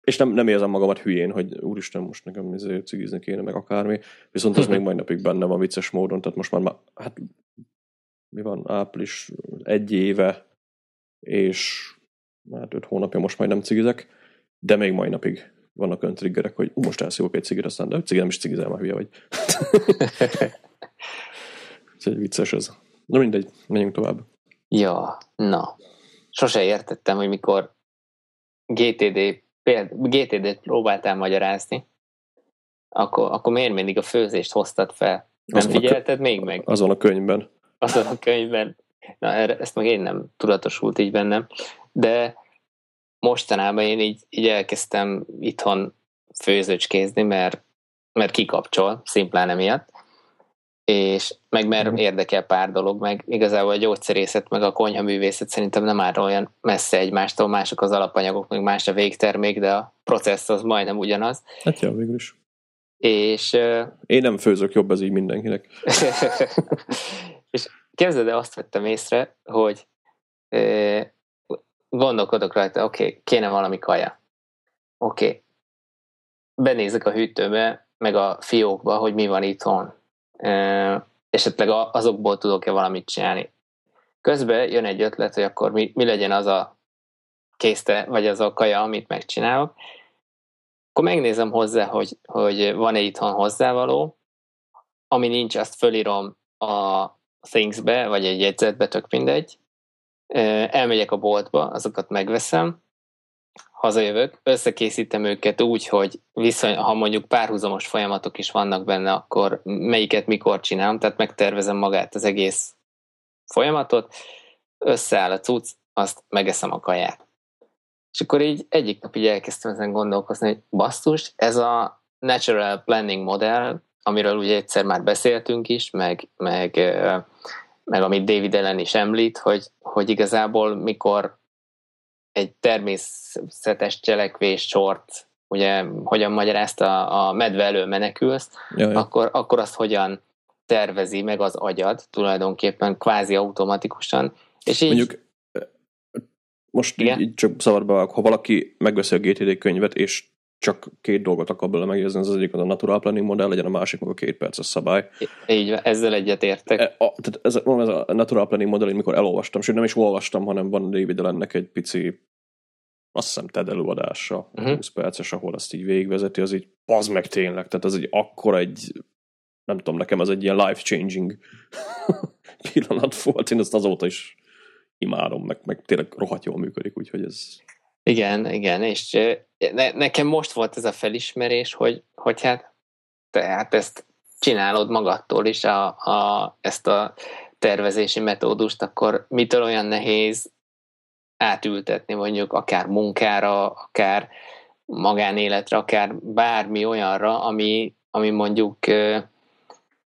[0.00, 3.98] És nem, nem érzem magamat hülyén, hogy úristen, most nekem izé cigizni kéne, meg akármi.
[4.30, 7.20] Viszont az még majd napig benne van vicces módon, tehát most már, hát
[8.28, 9.30] mi van, április
[9.62, 10.49] egy éve
[11.20, 11.90] és
[12.52, 14.08] hát öt hónapja most majd nem cigizek,
[14.58, 18.02] de még mai napig vannak olyan triggerek, hogy ú, most elszívok egy cigit, aztán de
[18.02, 19.08] cigi nem is cigizel, már hülye vagy.
[22.04, 22.70] egy vicces ez.
[23.06, 24.20] Na mindegy, menjünk tovább.
[24.68, 25.76] Ja, na.
[26.30, 27.74] Sose értettem, hogy mikor
[28.66, 29.42] GTD,
[29.92, 31.86] GTD-t próbáltál magyarázni,
[32.88, 35.30] akkor, akkor miért mindig a főzést hoztad fel?
[35.44, 36.62] Nem azon figyelted kö- még meg?
[36.64, 37.50] Azon a könyvben.
[37.78, 38.76] Azon a könyvben.
[39.18, 41.46] Na, erre, ezt meg én nem tudatosult így bennem,
[41.92, 42.34] de
[43.18, 45.94] mostanában én így, így elkezdtem itthon
[46.42, 47.62] főzőcskézni, mert,
[48.12, 49.88] mert kikapcsol, szimplán emiatt,
[50.84, 51.94] és meg mert mm.
[51.94, 56.98] érdekel pár dolog, meg igazából a gyógyszerészet, meg a konyhaművészet szerintem nem áll olyan messze
[56.98, 61.42] egymástól, mások az alapanyagok, meg más a végtermék, de a processz az majdnem ugyanaz.
[61.64, 62.38] Hát jó, végül is.
[62.98, 63.52] És...
[64.06, 65.66] Én nem főzök jobb, ez így mindenkinek.
[67.50, 67.68] és
[68.00, 69.86] képzeld el, azt vettem észre, hogy
[70.48, 71.14] e,
[71.88, 74.20] gondolkodok rajta, oké, okay, kéne valami kaja.
[74.98, 75.26] Oké.
[75.26, 75.44] Okay.
[76.54, 79.94] Benézek a hűtőbe, meg a fiókba, hogy mi van itthon.
[80.36, 83.52] E, esetleg azokból tudok-e valamit csinálni.
[84.20, 86.78] Közben jön egy ötlet, hogy akkor mi, mi legyen az a
[87.56, 89.74] készte, vagy az a kaja, amit megcsinálok.
[90.88, 94.18] Akkor megnézem hozzá, hogy, hogy van-e itthon hozzávaló,
[95.08, 97.06] ami nincs, azt fölírom a
[97.40, 99.58] Things-be, vagy egy jegyzetbe, tök mindegy,
[100.70, 102.82] elmegyek a boltba, azokat megveszem,
[103.70, 110.26] hazajövök, összekészítem őket úgy, hogy viszony, ha mondjuk párhuzamos folyamatok is vannak benne, akkor melyiket
[110.26, 112.74] mikor csinálom, tehát megtervezem magát az egész
[113.52, 114.14] folyamatot,
[114.78, 117.28] összeáll a cucc, azt megeszem a kaját.
[118.12, 123.24] És akkor így egyik nap így elkezdtem ezen gondolkozni, hogy basszus, ez a Natural Planning
[123.24, 126.76] Model, amiről ugye egyszer már beszéltünk is, meg, meg,
[127.84, 131.38] meg amit David Ellen is említ, hogy, hogy igazából mikor
[132.32, 138.94] egy természetes cselekvés sort, ugye hogyan magyarázta a medve elől menekülsz, Jaj.
[138.94, 140.22] akkor, akkor azt hogyan
[140.66, 144.32] tervezi meg az agyad tulajdonképpen kvázi automatikusan.
[144.64, 145.20] És így, Mondjuk
[146.70, 150.24] most így, így csak szabadba, ha valaki megveszi a GTD könyvet, és
[150.60, 153.68] csak két dolgot akar belőle megjegyezni, az egyik az a natural planning modell, legyen a
[153.68, 155.08] másik meg a két perces szabály.
[155.46, 156.80] Így ezzel egyet értek.
[156.80, 160.44] E, a, tehát ez, ez a natural planning modell, amikor elolvastam, sőt nem is olvastam,
[160.44, 162.20] hanem van David ennek egy pici
[163.12, 164.74] azt hiszem TED előadása, uh-huh.
[164.74, 168.58] 20 perces, ahol azt így végigvezeti, az így az meg tényleg, tehát ez egy akkora
[168.58, 168.92] egy
[169.64, 171.38] nem tudom, nekem ez egy ilyen life-changing
[172.72, 174.36] pillanat volt, én ezt azóta is
[174.98, 177.56] imádom, meg, meg tényleg rohadt jól működik, úgyhogy ez
[178.02, 179.18] igen, igen, és
[179.72, 182.72] ne, nekem most volt ez a felismerés, hogy, hogy hát
[183.30, 184.06] te hát ezt
[184.38, 187.14] csinálod magadtól is a, a, ezt a
[187.58, 190.50] tervezési metódust, akkor mitől olyan nehéz
[191.36, 194.28] átültetni mondjuk akár munkára, akár
[194.84, 198.76] magánéletre, akár bármi olyanra, ami, ami mondjuk,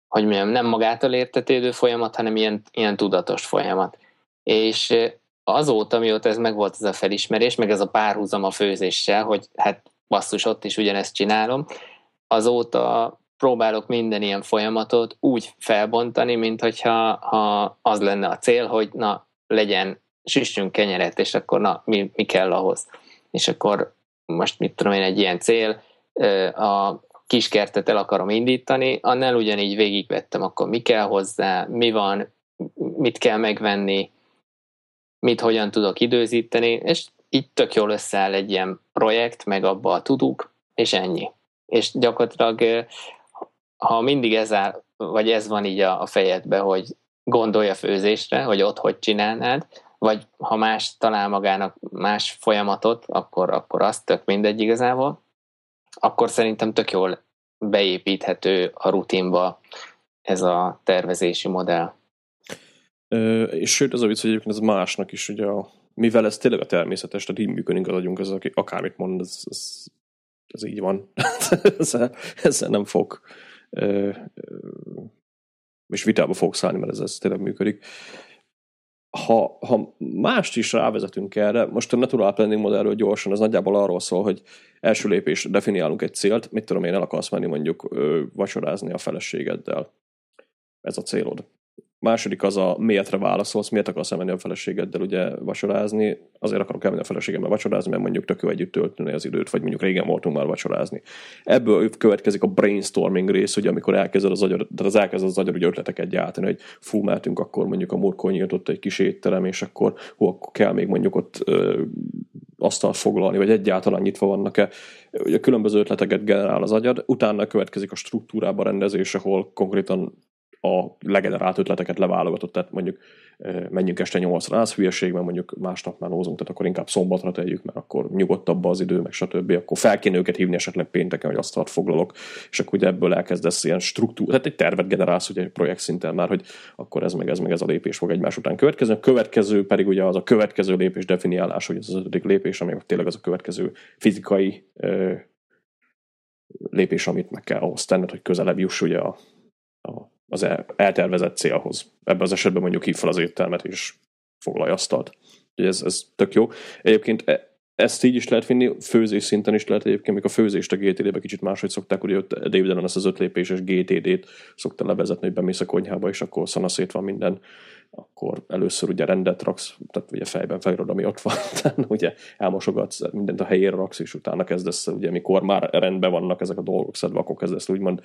[0.08, 3.98] hogy mondjam, nem magától értetődő folyamat, hanem ilyen, ilyen tudatos folyamat.
[4.42, 4.94] És
[5.54, 9.90] azóta, mióta ez megvolt ez a felismerés, meg ez a párhuzam a főzéssel, hogy hát
[10.08, 11.66] basszus, ott is ugyanezt csinálom,
[12.26, 18.88] azóta próbálok minden ilyen folyamatot úgy felbontani, mint hogyha ha az lenne a cél, hogy
[18.92, 22.86] na, legyen, süssünk kenyeret, és akkor na, mi, mi kell ahhoz.
[23.30, 23.94] És akkor
[24.26, 25.82] most mit tudom én, egy ilyen cél,
[26.54, 32.32] a kiskertet el akarom indítani, annál ugyanígy végigvettem, akkor mi kell hozzá, mi van,
[32.74, 34.10] mit kell megvenni,
[35.20, 40.02] mit hogyan tudok időzíteni, és így tök jól összeáll egy ilyen projekt, meg abba a
[40.02, 41.30] tuduk, és ennyi.
[41.66, 42.86] És gyakorlatilag,
[43.76, 48.62] ha mindig ez áll, vagy ez van így a, a fejedbe, hogy gondolja főzésre, hogy
[48.62, 49.66] ott hogy csinálnád,
[49.98, 55.22] vagy ha más talál magának más folyamatot, akkor, akkor azt tök mindegy igazából,
[55.90, 57.18] akkor szerintem tök jól
[57.58, 59.60] beépíthető a rutinba
[60.22, 61.92] ez a tervezési modell.
[63.50, 66.60] És sőt, az a vicc, hogy egyébként ez másnak is, ugye a, mivel ez tényleg
[66.60, 69.84] a természetes, tehát így működik az agyunk, az, aki akármit mond, ez, ez,
[70.46, 71.12] ez így van.
[71.78, 73.20] ezzel, ezzel nem fog
[73.70, 74.56] ö, ö,
[75.88, 77.84] és vitába fog szállni, mert ez, ez tényleg működik.
[79.10, 84.00] Ha, ha mást is rávezetünk erre, most a Natural Planning modellről gyorsan, az nagyjából arról
[84.00, 84.42] szól, hogy
[84.80, 88.98] első lépés definiálunk egy célt, mit tudom én, el akarsz menni mondjuk ö, vacsorázni a
[88.98, 89.92] feleségeddel.
[90.80, 91.44] Ez a célod
[91.98, 97.02] második az a miértre válaszolsz, miért akarsz elmenni a feleségeddel ugye vacsorázni, azért akarok elmenni
[97.02, 100.36] a feleségemmel vacsorázni, mert mondjuk tök jó együtt tölteni az időt, vagy mondjuk régen voltunk
[100.36, 101.02] már vacsorázni.
[101.42, 105.54] Ebből következik a brainstorming rész, ugye, amikor elkezded az agyar, tehát az elkezded az agyar
[105.54, 109.62] ugye ötleteket gyártani, hogy fú, mehetünk akkor mondjuk a murkony ott egy kis étterem, és
[109.62, 111.82] akkor hú, akkor kell még mondjuk ott ö,
[112.58, 114.68] asztalt foglalni, vagy egyáltalán nyitva vannak-e.
[115.12, 120.18] Ugye különböző ötleteket generál az agyad, utána következik a struktúrába rendezés, ahol konkrétan
[120.60, 122.98] a legenerált ötleteket leválogatott, tehát mondjuk
[123.70, 127.62] menjünk este nyolcra, az hülyeség, mert mondjuk másnap már nózunk, tehát akkor inkább szombatra tegyük,
[127.62, 129.50] mert akkor nyugodtabb az idő, meg stb.
[129.50, 132.12] Akkor fel kéne őket hívni esetleg pénteken, hogy azt foglalok,
[132.50, 136.14] és akkor ugye ebből elkezdesz ilyen struktúra, tehát egy tervet generálsz ugye egy projekt szinten
[136.14, 136.42] már, hogy
[136.76, 138.94] akkor ez meg ez meg ez a lépés fog egymás után következni.
[138.94, 142.74] A következő pedig ugye az a következő lépés definiálás, hogy ez az ötödik lépés, ami
[142.86, 144.70] tényleg az a következő fizikai
[146.70, 149.16] lépés, amit meg kell ahhoz tenned, hogy közelebb juss ugye a,
[149.82, 151.90] a az eltervezett célhoz.
[152.04, 153.94] Ebben az esetben mondjuk hív fel az éttermet és
[154.38, 155.16] foglalj asztalt.
[155.54, 156.50] ez, ez tök jó.
[156.82, 160.72] Egyébként e, ezt így is lehet vinni, főzés szinten is lehet egyébként, még a főzést
[160.72, 164.26] a GTD-be kicsit máshogy szokták, ugye ott David Allen ezt az öt lépéses GTD-t
[164.56, 167.40] szokta levezetni, hogy bemész a konyhába, és akkor szanaszét van minden,
[167.90, 173.12] akkor először ugye rendet raksz, tehát ugye fejben felírod, ami ott van, utána ugye elmosogatsz,
[173.12, 176.96] mindent a helyére raksz, és utána kezdesz, ugye mikor már rendben vannak ezek a dolgok
[176.96, 178.00] szedve, akkor kezdesz úgymond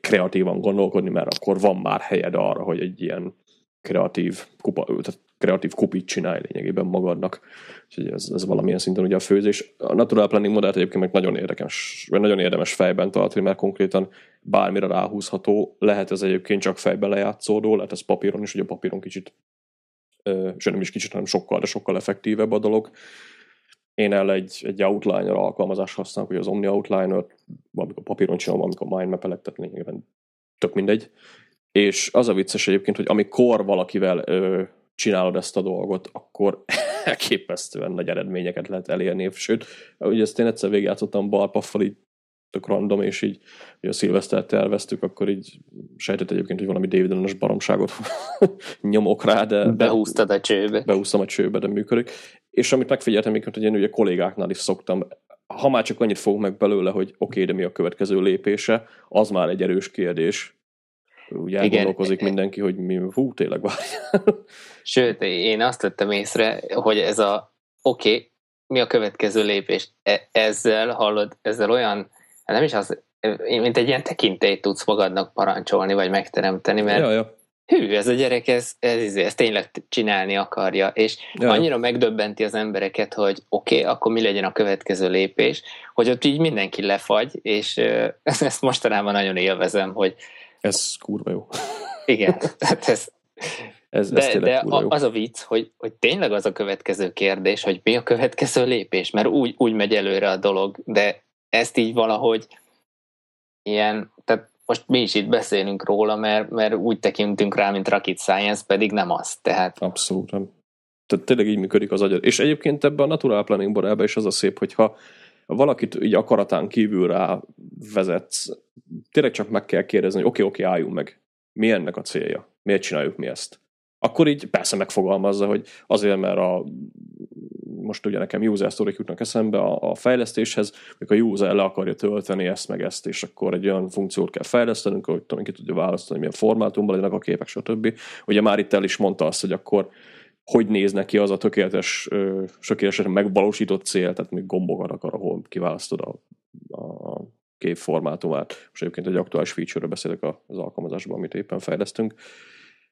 [0.00, 3.34] kreatívan gondolkodni, mert akkor van már helyed arra, hogy egy ilyen
[3.80, 7.40] kreatív, kupa, tehát kreatív kupit csinálj lényegében magadnak.
[7.86, 9.74] Úgyhogy ez, ez valamilyen szinten ugye a főzés.
[9.78, 14.08] A Natural Planning modellt egyébként meg nagyon érdekes, vagy nagyon érdemes fejben tartani, mert konkrétan
[14.40, 19.00] bármire ráhúzható, lehet ez egyébként csak fejben lejátszódó, lehet ez papíron is, ugye a papíron
[19.00, 19.32] kicsit,
[20.56, 22.90] és nem is kicsit, hanem sokkal, de sokkal effektívebb a dolog.
[24.00, 27.24] Én el egy, egy outliner alkalmazást használok, hogy az Omni Outliner,
[27.70, 30.06] valamikor papíron csinálom, valamikor mindmap tehát lényegében
[30.58, 31.10] tök mindegy.
[31.72, 34.62] És az a vicces egyébként, hogy amikor valakivel ö,
[34.94, 36.64] csinálod ezt a dolgot, akkor
[37.04, 39.30] elképesztően nagy eredményeket lehet elérni.
[39.32, 39.64] Sőt,
[39.98, 41.96] ugye ezt én egyszer végigjátszottam balpaffal, így
[42.50, 43.38] tök random, és így
[43.80, 45.58] hogy a szilvesztert terveztük, akkor így
[45.96, 47.92] sejtett egyébként, hogy valami David Allen-es baromságot
[48.80, 49.64] nyomok rá, de...
[49.64, 50.82] Behúztad a csőbe.
[50.86, 52.10] Behúztam a csőbe, de működik.
[52.50, 55.06] És amit megfigyeltem, amikor, hogy én ugye kollégáknál is szoktam,
[55.46, 58.86] ha már csak annyit fogok meg belőle, hogy oké, okay, de mi a következő lépése,
[59.08, 60.58] az már egy erős kérdés.
[61.28, 63.80] Úgy elgondolkozik mindenki, hogy mi, hú, tényleg várj.
[64.82, 68.32] Sőt, én azt tettem észre, hogy ez a oké, okay,
[68.66, 69.90] mi a következő lépés?
[70.02, 72.10] E- ezzel hallod, ezzel olyan,
[72.44, 73.02] nem is az,
[73.46, 77.38] mint egy ilyen tekintélyt tudsz magadnak parancsolni, vagy megteremteni, mert ja, ja.
[77.70, 81.50] Hű, ez a gyerek, ez, ez, ez tényleg csinálni akarja, és ja.
[81.50, 85.62] annyira megdöbbenti az embereket, hogy oké, okay, akkor mi legyen a következő lépés,
[85.94, 87.76] hogy ott így mindenki lefagy, és
[88.22, 90.14] ezt mostanában nagyon élvezem, hogy
[90.60, 91.46] ez kurva jó.
[92.04, 93.08] Igen, tehát ez,
[93.90, 97.62] ez, de, ez de a, az a vicc, hogy, hogy tényleg az a következő kérdés,
[97.62, 101.94] hogy mi a következő lépés, mert úgy, úgy megy előre a dolog, de ezt így
[101.94, 102.46] valahogy
[103.62, 108.18] ilyen, tehát most mi is itt beszélünk róla, mert, mert úgy tekintünk rá, mint Rocket
[108.18, 109.36] Science, pedig nem az.
[109.36, 109.78] Tehát...
[109.78, 110.50] Abszolút nem.
[111.06, 112.24] Tehát tényleg így működik az agyad.
[112.24, 114.96] És egyébként ebben a Natural Planning borában is az a szép, hogyha
[115.46, 117.40] valakit így akaratán kívül rá
[117.94, 118.48] vezetsz,
[119.12, 121.20] tényleg csak meg kell kérdezni, hogy oké, okay, oké, okay, álljunk meg.
[121.52, 122.48] Mi ennek a célja?
[122.62, 123.60] Miért csináljuk mi ezt?
[124.02, 126.64] Akkor így persze megfogalmazza, hogy azért, mert a
[127.82, 131.94] most ugye nekem user story jutnak eszembe a, a fejlesztéshez, mikor a user le akarja
[131.94, 135.74] tölteni ezt meg ezt, és akkor egy olyan funkciót kell fejlesztenünk, hogy tudom, ki tudja
[135.74, 137.98] választani, milyen formátumban legyenek a képek, stb.
[138.26, 139.88] Ugye már itt el is mondta azt, hogy akkor
[140.44, 142.08] hogy néz neki az a tökéletes,
[142.66, 146.14] tökéletesen megvalósított cél, tehát még gombokat akar, ahol kiválasztod a,
[146.80, 147.20] a
[147.58, 148.68] képformátumát.
[148.70, 152.14] Most egyébként egy aktuális feature-ről beszélek az alkalmazásban, amit éppen fejlesztünk.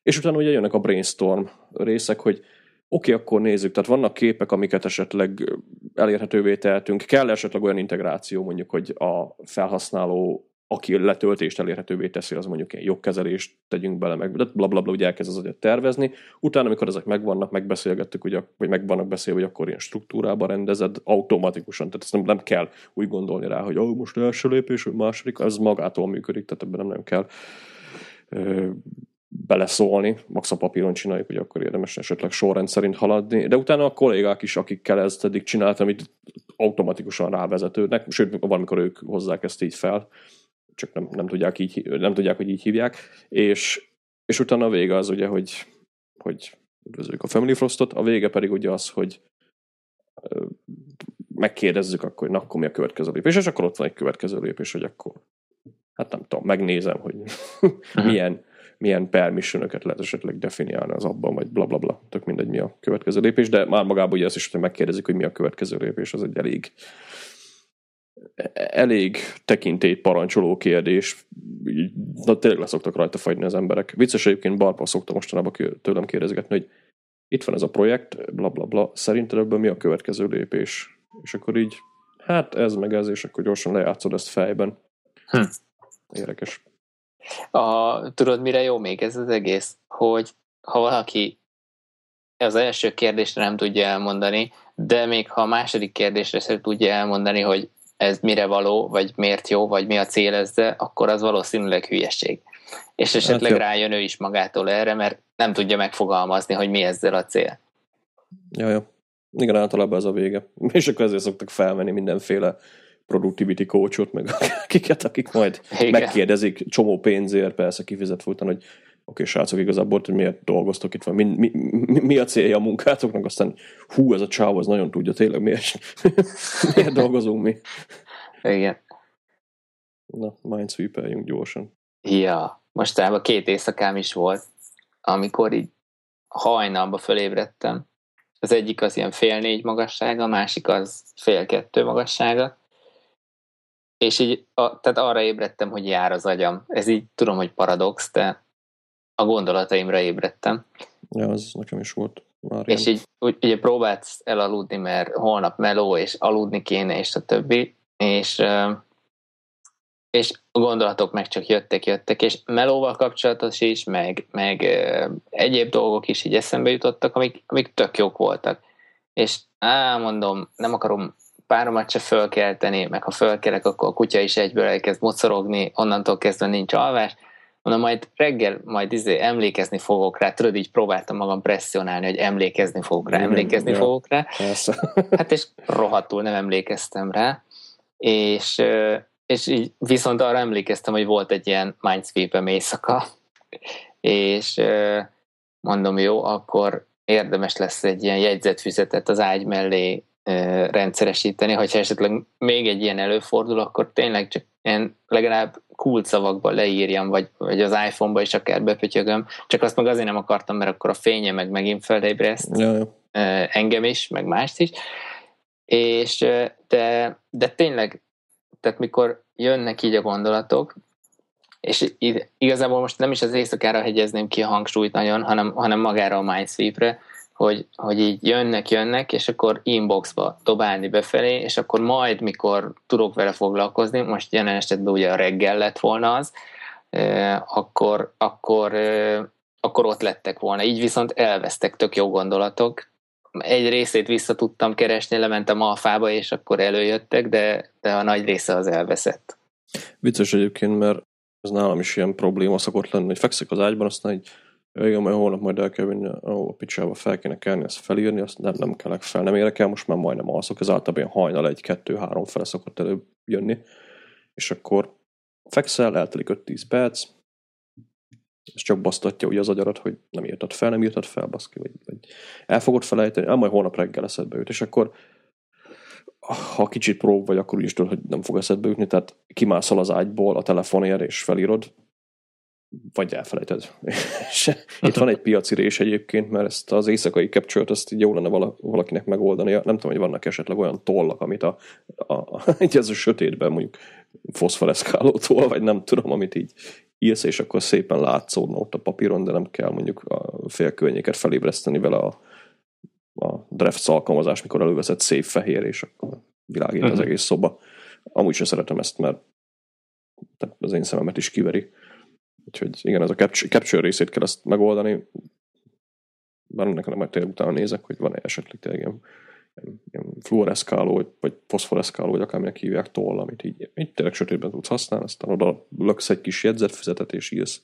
[0.02, 2.44] És utána ugye jönnek a brainstorm részek, hogy
[2.88, 5.52] oké, okay, akkor nézzük, tehát vannak képek, amiket esetleg
[5.94, 12.46] elérhetővé tehetünk, kell esetleg olyan integráció, mondjuk, hogy a felhasználó aki letöltést elérhetővé teszi, az
[12.46, 16.10] mondjuk ilyen jogkezelést tegyünk bele, meg blablabla, bla, bla, ugye elkezd az agyat tervezni.
[16.40, 21.86] Utána, amikor ezek megvannak, megbeszélgettük, hogy, vagy megvannak beszélve, hogy akkor ilyen struktúrába rendezed automatikusan,
[21.86, 25.56] tehát ezt nem, nem kell úgy gondolni rá, hogy oh, most első lépés, második, ez
[25.56, 27.26] magától működik, tehát ebben nem, nem kell
[29.28, 33.92] beleszólni, max a papíron csináljuk, hogy akkor érdemes esetleg sorrend szerint haladni, de utána a
[33.92, 36.10] kollégák is, akikkel ezt eddig csináltam, amit
[36.56, 40.08] automatikusan rávezetődnek, sőt, valamikor ők hozzák ezt így fel,
[40.74, 42.96] csak nem, nem, tudják, így, nem tudják, hogy így hívják,
[43.28, 43.90] és,
[44.24, 45.66] és utána a vége az ugye, hogy,
[46.18, 49.20] hogy üdvözöljük a Family Frostot, a vége pedig ugye az, hogy
[51.34, 54.72] megkérdezzük akkor, na, akkor mi a következő lépés, és akkor ott van egy következő lépés,
[54.72, 55.12] hogy akkor
[55.92, 57.16] hát nem tudom, megnézem, hogy
[58.04, 58.44] milyen
[58.78, 62.08] milyen permissionöket lehet esetleg definiálni az abban, vagy blablabla, bla, bla.
[62.08, 65.14] tök mindegy mi a következő lépés, de már magában ugye azt is, hogy megkérdezik, hogy
[65.14, 66.72] mi a következő lépés, az egy elég
[68.54, 71.26] elég tekintélyt parancsoló kérdés.
[72.24, 73.94] Na, tényleg leszoktak rajta fagyni az emberek.
[73.96, 75.52] Vicces egyébként Barpa szokta mostanában
[75.82, 76.68] tőlem kérdezgetni, hogy
[77.28, 80.98] itt van ez a projekt, bla bla bla, szerinted ebből mi a következő lépés?
[81.22, 81.76] És akkor így,
[82.18, 84.78] hát ez meg ez, és akkor gyorsan lejátszod ezt fejben.
[85.30, 85.42] Hm.
[86.12, 86.62] Érdekes.
[87.50, 89.76] A, tudod, mire jó még ez az egész?
[89.88, 91.38] Hogy ha valaki
[92.36, 97.40] az első kérdésre nem tudja elmondani, de még ha a második kérdésre sem tudja elmondani,
[97.40, 101.84] hogy ez mire való, vagy miért jó, vagy mi a cél ezzel, akkor az valószínűleg
[101.84, 102.40] hülyeség.
[102.94, 107.14] És esetleg hát rájön ő is magától erre, mert nem tudja megfogalmazni, hogy mi ezzel
[107.14, 107.58] a cél.
[108.50, 108.80] Ja, jó.
[109.30, 110.46] Igen, általában ez a vége.
[110.72, 112.56] És akkor ezért szoktak felmenni mindenféle
[113.08, 114.28] productivity coachot, meg
[114.64, 115.90] akiket, akik majd Igen.
[115.90, 118.66] megkérdezik csomó pénzért, persze kifizet folyton, hogy oké,
[119.04, 122.60] okay, srácok, igazából, hogy miért dolgoztok itt van, mi, mi, mi, mi a célja a
[122.60, 123.54] munkátoknak, aztán
[123.94, 125.78] hú, ez a csáv, az nagyon tudja tényleg, miért,
[126.74, 127.56] miért dolgozunk mi.
[128.42, 128.78] Igen.
[130.06, 131.78] Na, mindsweepeljünk gyorsan.
[132.02, 134.42] Ja, mostában két éjszakám is volt,
[135.00, 135.68] amikor így
[136.28, 137.86] hajnalba fölébredtem.
[138.40, 142.58] Az egyik az ilyen fél négy magassága, a másik az fél kettő magassága,
[143.98, 146.64] és így, a, tehát arra ébredtem, hogy jár az agyam.
[146.66, 148.42] Ez így tudom, hogy paradox, de
[149.14, 150.64] a gondolataimra ébredtem.
[151.10, 152.22] Ja, az nekem is volt.
[152.40, 157.24] Már és így úgy, ugye próbálsz elaludni, mert holnap meló, és aludni kéne, és a
[157.24, 158.42] többi, és,
[160.10, 164.62] és a gondolatok meg csak jöttek, jöttek, és melóval kapcsolatos is, meg, meg
[165.30, 168.60] egyéb dolgok is így eszembe jutottak, amik, amik tök jók voltak.
[169.12, 171.14] És á, mondom, nem akarom
[171.48, 176.46] páromat se fölkelteni, meg ha fölkelek, akkor a kutya is egyből elkezd mocorogni, onnantól kezdve
[176.46, 177.16] nincs alvás,
[177.62, 182.82] mondom, majd reggel majd izé emlékezni fogok rá, tudod, így próbáltam magam presszionálni, hogy emlékezni
[182.82, 184.26] fogok rá, emlékezni ja, fogok rá.
[184.36, 184.92] Persze.
[185.16, 187.42] Hát és rohadtul nem emlékeztem rá,
[187.96, 188.62] és,
[189.26, 193.04] és így viszont arra emlékeztem, hogy volt egy ilyen mindsweep-em éjszaka,
[194.00, 194.60] és
[195.60, 200.04] mondom, jó, akkor érdemes lesz egy ilyen jegyzetfüzetet az ágy mellé
[200.70, 207.08] rendszeresíteni, hogyha esetleg még egy ilyen előfordul, akkor tényleg csak ilyen legalább cool szavakba leírjam,
[207.08, 210.90] vagy, vagy az iPhone-ba is akár bepötyögöm, csak azt meg azért nem akartam, mert akkor
[210.90, 212.86] a fénye meg megint felébreszt ja, ja.
[213.52, 214.70] engem is, meg mást is,
[215.64, 216.18] és
[216.68, 218.02] de, de tényleg,
[218.60, 220.74] tehát mikor jönnek így a gondolatok,
[221.60, 221.94] és
[222.38, 226.22] igazából most nem is az éjszakára hegyezném ki a hangsúlyt nagyon, hanem, hanem magára a
[226.22, 227.00] Mindsweep-re,
[227.38, 233.14] hogy, hogy így jönnek, jönnek, és akkor inboxba dobálni befelé, és akkor majd, mikor tudok
[233.14, 236.32] vele foglalkozni, most jelen esetben ugye a reggel lett volna az,
[237.46, 238.74] akkor, akkor,
[239.60, 240.62] akkor ott lettek volna.
[240.62, 242.88] Így viszont elvesztek tök jó gondolatok.
[243.30, 248.54] Egy részét vissza tudtam keresni, lementem fába, és akkor előjöttek, de, de a nagy része
[248.54, 249.38] az elveszett.
[250.00, 251.02] Vicces egyébként, mert
[251.40, 254.28] ez nálam is ilyen probléma szokott lenni, hogy fekszek az ágyban, aztán egy
[254.80, 258.20] Igen, majd holnap majd el kell vinni, ó, a picsába fel kéne kelni, ezt felírni,
[258.20, 261.08] azt nem, nem kelek fel, nem érek el, most már majdnem alszok, ez általában ilyen
[261.08, 263.58] hajnal egy, kettő, három fele szokott előbb jönni,
[264.34, 264.96] és akkor
[265.50, 267.06] fekszel, eltelik 5-10 perc,
[268.54, 271.70] és csak basztatja ugye az agyarat, hogy nem írtad fel, nem írtad fel, baszki, vagy,
[271.84, 271.98] vagy
[272.46, 274.92] el fogod felejteni, ám majd holnap reggel eszedbe jut, és akkor
[276.54, 279.78] ha kicsit prób vagy, akkor úgy is tudod, hogy nem fog eszedbe jutni, tehát kimászol
[279.78, 281.72] az ágyból a telefonért, és felírod,
[282.92, 283.70] vagy elfelejted.
[284.80, 288.28] Itt van egy piaci rés egyébként, mert ezt az éjszakai capture azt így jó lenne
[288.60, 289.50] valakinek megoldani.
[289.50, 291.56] Nem tudom, hogy vannak esetleg olyan tollak, amit a,
[291.96, 293.76] a, a, ez a sötétben mondjuk
[294.32, 296.52] foszforeszkáló toll, vagy nem tudom, amit így
[296.98, 301.78] írsz, és akkor szépen látszódna ott a papíron, de nem kell mondjuk a félkörnyéket felébreszteni
[301.78, 302.20] vele a,
[303.14, 306.92] a Drafts alkalmazás, mikor előveszed szép fehér, és akkor világít uh-huh.
[306.92, 307.06] az mhm.
[307.06, 307.58] egész szoba.
[308.02, 309.18] Amúgy sem szeretem ezt, mert
[310.58, 311.70] az én szememet is kiveri.
[312.48, 315.08] Úgyhogy igen, ez a capture, capture részét kell ezt megoldani.
[316.46, 319.00] Bár nekem majd tényleg utána nézek, hogy van-e esetleg tényleg ilyen,
[319.54, 324.68] ilyen, ilyen fluoreszkáló, vagy foszforeszkáló, vagy akárminek hívják toll, amit így, így tényleg sötétben tudsz
[324.68, 327.62] használni, aztán oda löksz egy kis jegyzetfüzetet, és írsz.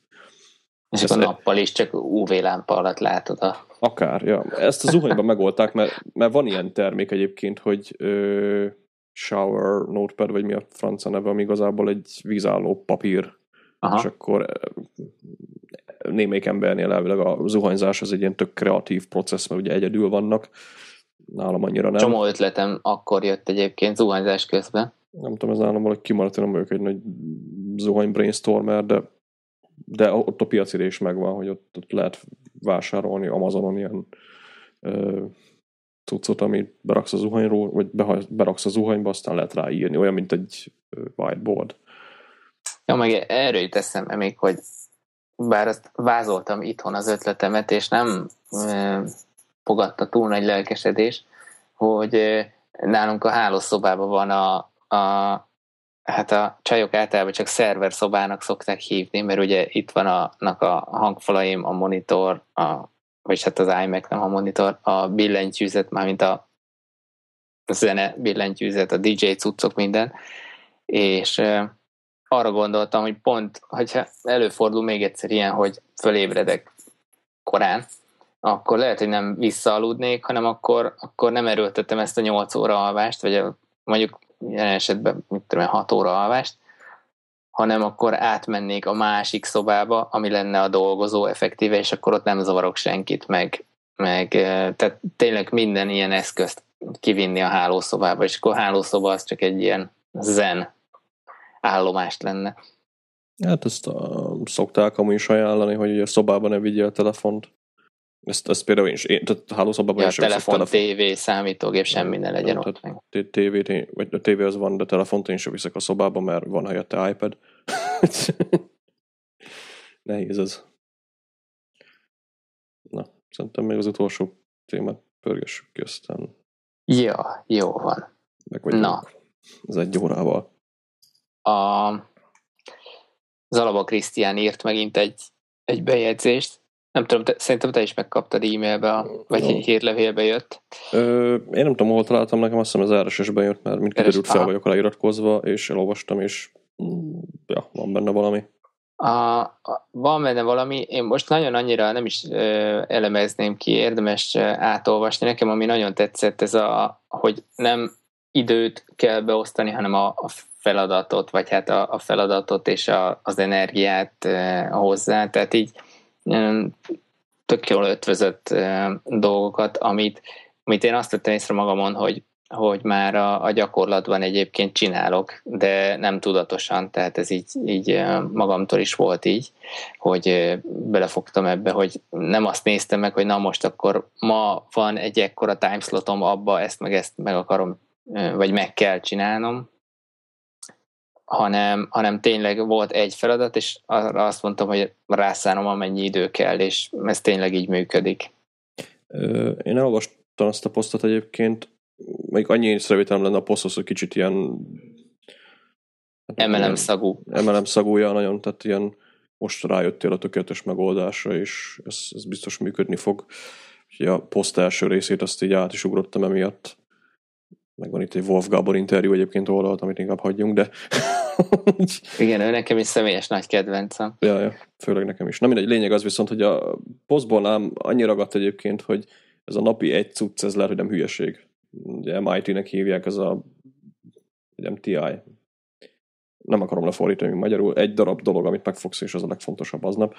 [0.90, 3.66] És akkor nappal is csak UV lámpa alatt látod a...
[3.78, 4.42] Akár, ja.
[4.42, 8.66] Ezt az zuhanyban megoldták, mert, mert van ilyen termék egyébként, hogy ö,
[9.12, 13.32] shower notepad, vagy mi a francia neve, ami igazából egy vízálló papír
[13.84, 13.98] Aha.
[13.98, 14.46] és akkor
[16.10, 20.48] némelyik embernél elvileg a zuhanyzás az egy ilyen tök kreatív processz, mert ugye egyedül vannak,
[21.24, 21.98] nálam annyira nem.
[21.98, 24.92] Csomó ötletem akkor jött egyébként zuhanyzás közben.
[25.10, 26.96] Nem tudom, ez nálam valahogy kimaradt, nem vagyok egy nagy
[27.76, 29.02] zuhany brainstormer, de,
[29.84, 32.20] de ott a piaci is megvan, hogy ott, ott lehet
[32.60, 34.06] vásárolni Amazonon ilyen
[34.80, 35.24] ö,
[36.04, 37.86] cuccot, amit beraksz a zuhanyról, vagy
[38.28, 40.72] beraksz a zuhanyba, aztán lehet ráírni, olyan, mint egy
[41.16, 41.76] whiteboard.
[42.84, 44.58] Ja, meg erről jut eszembe még, hogy
[45.36, 49.02] bár azt vázoltam itthon az ötletemet, és nem e,
[49.62, 51.24] fogadta túl nagy lelkesedés,
[51.72, 54.56] hogy e, nálunk a hálószobában van a,
[54.96, 55.48] a
[56.02, 60.98] hát a csajok általában csak szerver szobának szokták hívni, mert ugye itt van a, a
[60.98, 66.48] hangfalaim, a monitor, a, vagy hát az iMac, nem a monitor, a billentyűzet, mármint a
[67.72, 70.12] zene billentyűzet, a DJ cuccok, minden,
[70.86, 71.42] és
[72.28, 76.74] arra gondoltam, hogy pont, hogyha előfordul még egyszer ilyen, hogy fölébredek
[77.42, 77.84] korán,
[78.40, 83.22] akkor lehet, hogy nem visszaaludnék, hanem akkor, akkor nem erőltetem ezt a 8 óra alvást,
[83.22, 83.44] vagy
[83.84, 86.54] mondjuk ilyen esetben mit tudom, 6 óra alvást,
[87.50, 92.42] hanem akkor átmennék a másik szobába, ami lenne a dolgozó effektíve, és akkor ott nem
[92.42, 93.64] zavarok senkit, meg,
[93.96, 94.28] meg
[94.76, 96.62] tehát tényleg minden ilyen eszközt
[97.00, 100.72] kivinni a hálószobába, és akkor a hálószoba az csak egy ilyen zen
[101.64, 102.56] állomást lenne.
[103.44, 107.52] Hát ezt a, szokták amúgy is ajánlani, hogy a szobában ne vigyél telefont.
[108.20, 112.16] Ezt, ezt például én is, én, tehát hálószobában ja, is telefon, telefon, tévé, számítógép, semmi
[112.16, 113.02] ne legyen ott meg.
[113.30, 116.66] Tévé, vagy a tévé az van, de telefont én sem viszek a szobába, mert van
[116.66, 117.38] helyette iPad.
[120.02, 120.64] Nehéz ez.
[122.90, 124.32] Na, szerintem még az utolsó
[124.64, 126.36] témát pörgessük ki, aztán...
[126.84, 128.16] Ja, jó van.
[128.50, 129.02] Meg vagyunk Na.
[129.62, 130.53] az egy órával
[131.44, 131.90] a
[133.48, 135.22] Zalaba Krisztián írt megint egy,
[135.64, 136.62] egy bejegyzést.
[136.92, 139.48] Nem tudom, te, szerintem te is megkaptad e-mailbe, vagy no.
[139.48, 140.62] hírlevélbe jött.
[140.92, 144.26] Ö, én nem tudom, hol találtam, nekem azt hiszem az RSS-ben jött, mert mint kiderült
[144.26, 146.50] fel vagyok iratkozva, és elolvastam, és
[146.82, 148.44] mm, ja, van benne valami.
[148.96, 154.36] A, a, van benne valami, én most nagyon annyira nem is ö, elemezném ki, érdemes
[154.36, 155.26] átolvasni.
[155.26, 157.92] Nekem ami nagyon tetszett, ez a, hogy nem
[158.30, 160.28] időt kell beosztani, hanem a, a
[160.64, 164.28] feladatot, vagy hát a, a feladatot és a, az energiát
[164.70, 165.30] hozzá.
[165.30, 165.70] Tehát így
[167.46, 168.54] tök jól ötvözött
[169.04, 170.22] dolgokat, amit,
[170.64, 175.96] amit én azt tettem észre magamon, hogy, hogy már a, a gyakorlatban egyébként csinálok, de
[175.96, 179.52] nem tudatosan, tehát ez így, így magamtól is volt így,
[179.98, 185.18] hogy belefogtam ebbe, hogy nem azt néztem meg, hogy na most akkor ma van egy
[185.18, 187.80] ekkora timeslotom abba, ezt meg ezt meg akarom,
[188.34, 189.72] vagy meg kell csinálnom,
[191.34, 196.58] hanem, hanem tényleg volt egy feladat, és arra azt mondtam, hogy rászánom amennyi idő kell,
[196.58, 198.30] és ez tényleg így működik.
[199.62, 201.68] Én elolvastam azt a posztot egyébként,
[202.26, 204.58] még annyi észrevételem lenne a poszthoz, hogy kicsit ilyen
[206.34, 207.20] emelem szagú.
[207.30, 208.94] Emelem szagúja nagyon, tehát ilyen
[209.38, 213.24] most rájöttél a tökéletes megoldásra, és ez, ez biztos működni fog.
[213.90, 216.76] Úgyhogy a poszt első részét azt így át is ugrottam emiatt.
[217.74, 220.68] Meg van itt egy Wolf Gabor interjú egyébként oldalt, amit inkább hagyjunk, de...
[222.18, 224.14] Igen, ő nekem is személyes nagy kedvencem.
[224.18, 225.38] Ja, ja, főleg nekem is.
[225.38, 229.04] Na mindegy, lényeg az viszont, hogy a posztból nem annyira ragadt egyébként, hogy
[229.44, 231.46] ez a napi egy cucc, ez lehet, hogy nem hülyeség.
[231.70, 233.44] Ugye MIT-nek hívják, ez a
[234.56, 234.98] MTI.
[236.38, 237.74] Nem akarom lefordítani magyarul.
[237.74, 240.14] Egy darab dolog, amit megfogsz, és az a legfontosabb aznap.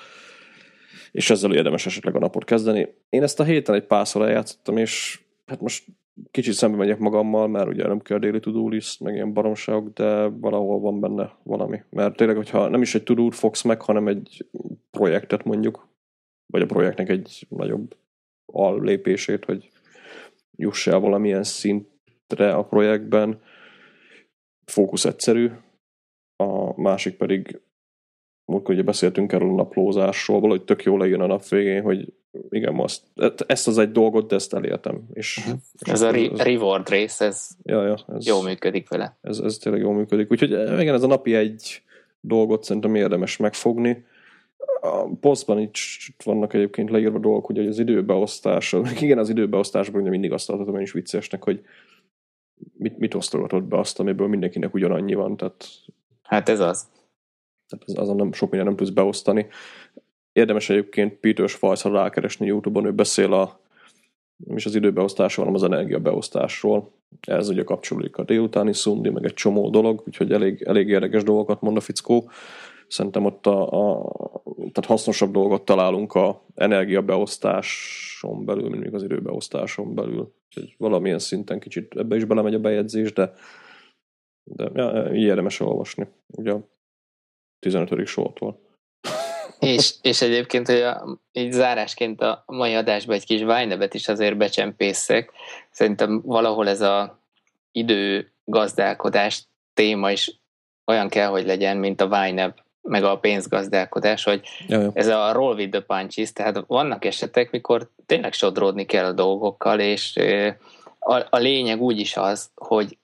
[1.12, 2.88] És ezzel érdemes esetleg a napot kezdeni.
[3.10, 5.84] Én ezt a héten egy párszor eljátszottam, és hát most
[6.32, 10.80] kicsit szembe megyek magammal, mert ugye nem kell déli to meg ilyen baromságok, de valahol
[10.80, 11.84] van benne valami.
[11.90, 14.46] Mert tényleg, hogyha nem is egy to fogsz meg, hanem egy
[14.92, 15.88] projektet mondjuk,
[16.46, 17.96] vagy a projektnek egy nagyobb
[18.46, 19.70] allépését, hogy
[20.56, 23.42] juss el valamilyen szintre a projektben,
[24.66, 25.52] fókusz egyszerű,
[26.36, 27.62] a másik pedig
[28.46, 32.14] múltkor ugye beszéltünk erről a naplózásról, valahogy tök jól lejön a nap végén, hogy
[32.50, 33.02] igen, most,
[33.48, 35.02] ezt az egy dolgot, de ezt elértem.
[35.14, 35.56] És, uh-huh.
[35.80, 39.18] és ez a re- reward rész, ez, ja, ja, ez jól működik vele.
[39.22, 40.32] Ez, ez tényleg jól működik.
[40.32, 41.82] Úgyhogy eh, igen, ez a napi egy
[42.20, 44.06] dolgot szerintem érdemes megfogni.
[44.82, 50.32] A posztban is vannak egyébként leírva dolgok, hogy az időbeosztás, igen, az időbeosztásban ugye mindig
[50.32, 51.62] azt tartottam én is viccesnek, hogy
[52.78, 55.38] mit, mit osztogatod be azt, amiből mindenkinek ugyanannyi van.
[55.38, 55.68] Tehát,
[56.22, 56.88] hát ez az.
[57.68, 59.48] Tehát az, azon nem, sok minden nem tudsz beosztani.
[60.32, 63.60] Érdemes egyébként Peter Schweizra rákeresni Youtube-on, ő beszél a
[64.38, 66.92] nem az időbeosztásról, hanem az energiabeosztásról.
[67.28, 71.62] Ez ugye kapcsolódik a délutáni szundi, meg egy csomó dolog, úgyhogy elég, elég érdekes dolgokat
[71.62, 72.30] mond a fickó.
[72.88, 74.12] Szerintem ott a, a
[74.58, 80.34] tehát hasznosabb dolgot találunk a energiabeosztáson belül, mint az időbeosztáson belül.
[80.46, 83.34] Úgyhogy valamilyen szinten kicsit ebbe is belemegy a bejegyzés, de,
[84.44, 86.08] de ja, így érdemes olvasni.
[86.28, 86.56] Ugye
[87.66, 88.06] 15.
[88.08, 88.60] sortól.
[89.60, 94.38] és, és egyébként, hogy a, így zárásként a mai adásban egy kis vájnevet is azért
[94.38, 95.32] becsempészek.
[95.72, 97.20] Szerintem valahol ez a
[97.72, 99.44] idő gazdálkodás
[99.74, 100.40] téma is
[100.86, 104.90] olyan kell, hogy legyen, mint a Vájneb meg a pénzgazdálkodás, hogy Jaj.
[104.94, 109.80] ez a roll with the punches, tehát vannak esetek, mikor tényleg sodródni kell a dolgokkal,
[109.80, 110.20] és
[111.00, 112.98] a, a lényeg úgy is az, hogy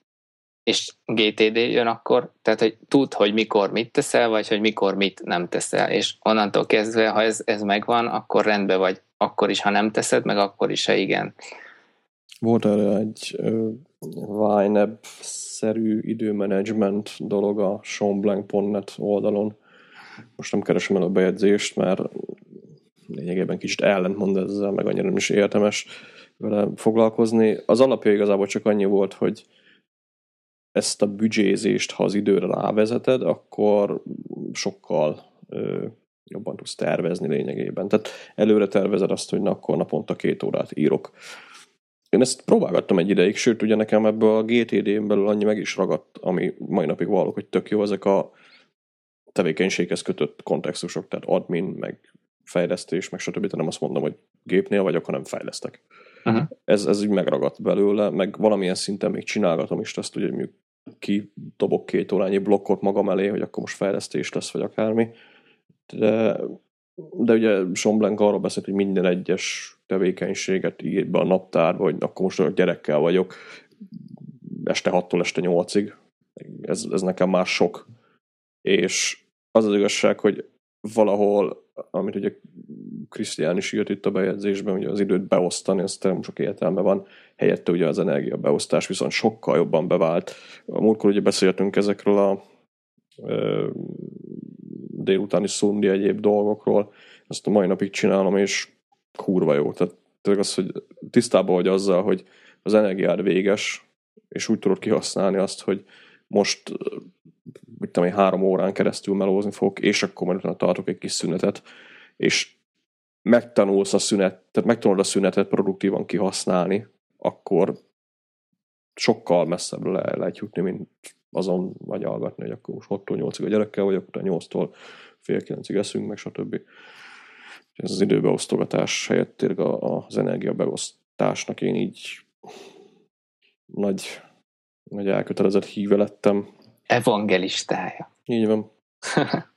[0.64, 5.22] és GTD jön akkor, tehát hogy tud, hogy mikor mit teszel, vagy hogy mikor mit
[5.24, 9.70] nem teszel, és onnantól kezdve, ha ez, ez megvan, akkor rendben vagy, akkor is, ha
[9.70, 11.34] nem teszed, meg akkor is, ha igen.
[12.40, 13.36] Volt erre egy
[14.66, 19.56] YNAB-szerű időmenedzsment dolog a seanblank.net oldalon.
[20.36, 22.02] Most nem keresem el a bejegyzést, mert
[23.08, 25.86] lényegében kicsit ellentmond ezzel, meg annyira nem is értemes
[26.38, 27.58] vele foglalkozni.
[27.66, 29.46] Az alapja igazából csak annyi volt, hogy
[30.72, 34.04] ezt a büdzsézést, ha az időre rávezeted, akkor
[34.54, 35.86] sokkal ö,
[36.24, 37.88] jobban tudsz tervezni lényegében.
[37.88, 41.12] Tehát előre tervezed azt, hogy na, akkor naponta két órát írok.
[42.10, 45.76] Én ezt próbálgattam egy ideig, sőt, ugye nekem ebből a GTD-n belül annyi meg is
[45.76, 48.32] ragadt, ami mai napig vallok, hogy tök jó, ezek a
[49.32, 52.14] tevékenységhez kötött kontextusok, tehát admin, meg
[52.44, 53.34] fejlesztés, meg stb.
[53.34, 55.82] Tehát nem azt mondom, hogy gépnél vagyok, hanem fejlesztek.
[56.26, 56.44] Uh-huh.
[56.66, 60.54] Ez, ez így megragadt belőle, meg valamilyen szinten még csinálgatom is ezt, hogy mondjuk
[61.00, 65.10] ki dobok két órányi blokkot magam elé, hogy akkor most fejlesztés lesz, vagy akármi.
[65.94, 66.40] De,
[67.12, 71.96] de ugye Sean Blank arról beszélt, hogy minden egyes tevékenységet ír be a naptárba, hogy
[72.00, 73.36] akkor most a gyerekkel vagyok,
[74.64, 75.94] este 6-tól este 8-ig.
[76.62, 77.88] Ez, ez nekem már sok.
[78.62, 80.50] És az az igazság, hogy
[80.94, 82.40] valahol, amit ugye
[83.12, 87.06] Krisztián is írt itt a bejegyzésben, hogy az időt beosztani, az nem sok értelme van.
[87.36, 90.34] Helyette ugye az energia beosztás viszont sokkal jobban bevált.
[90.66, 92.44] A múltkor ugye beszéltünk ezekről a
[93.18, 93.68] ö,
[94.88, 96.94] délutáni szundi egyéb dolgokról,
[97.28, 98.70] ezt a mai napig csinálom, és
[99.18, 99.74] kurva jó.
[99.74, 100.72] Tehát tényleg az, hogy
[101.10, 102.24] tisztában vagy azzal, hogy
[102.64, 103.86] az energiád véges,
[104.30, 105.86] és úgy tudod kihasználni azt, hogy
[106.28, 106.70] most
[107.80, 111.12] mit tudom én, három órán keresztül melózni fogok, és akkor majd utána tartok egy kis
[111.12, 111.64] szünetet,
[112.18, 112.60] és
[113.22, 117.78] megtanulsz a szünet, tehát megtanulod a szünetet produktívan kihasználni, akkor
[118.94, 120.90] sokkal messzebbre le lehet jutni, mint
[121.32, 124.76] azon vagy hallgatni, hogy akkor most 6-tól 8-ig a gyerekkel vagyok, utána 8-tól
[125.20, 126.62] fél 9-ig eszünk, meg stb.
[127.74, 132.26] Ez az időbeosztogatás helyett tényleg az energiabeosztásnak én így
[133.66, 134.22] nagy,
[134.84, 136.50] nagy elkötelezett híve lettem.
[136.86, 138.16] Evangelistája.
[138.26, 138.72] Így van.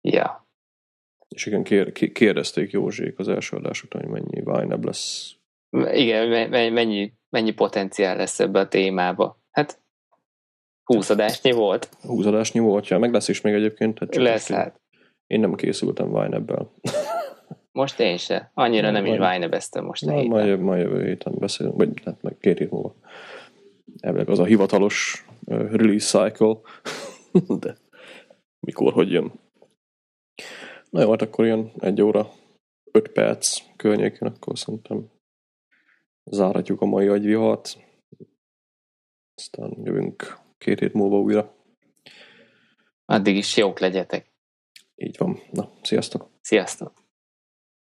[0.00, 0.45] ja.
[1.28, 5.32] És igen, kér, kérdezték Józsék az első adás után, hogy mennyi Vájnebb lesz.
[5.92, 9.40] Igen, mennyi, mennyi potenciál lesz ebbe a témába.
[9.50, 9.80] Hát
[10.84, 11.88] húszadásnyi volt.
[12.02, 13.98] Húszadásnyi volt, ja, meg lesz is még egyébként.
[13.98, 14.80] Hát lesz hát.
[14.96, 16.72] Én, én nem készültem Vájnebbel.
[17.76, 18.50] Most én se.
[18.54, 20.04] Annyira nem, nem is Vájnebeztem most.
[20.04, 22.94] Na, majd, majd jövő héten beszélünk, vagy hát meg két hét múlva.
[24.00, 26.56] elvileg az a hivatalos uh, release cycle,
[27.60, 27.76] de
[28.60, 29.32] mikor, hogy jön.
[30.96, 32.32] Na jó, hát akkor ilyen egy óra,
[32.92, 35.10] öt perc környékén, akkor szerintem
[36.24, 37.78] záratjuk a mai agyvihart.
[39.34, 41.54] Aztán jövünk két hét múlva újra.
[43.04, 44.32] Addig is jók legyetek.
[44.94, 45.38] Így van.
[45.50, 46.30] Na, sziasztok!
[46.40, 47.05] Sziasztok!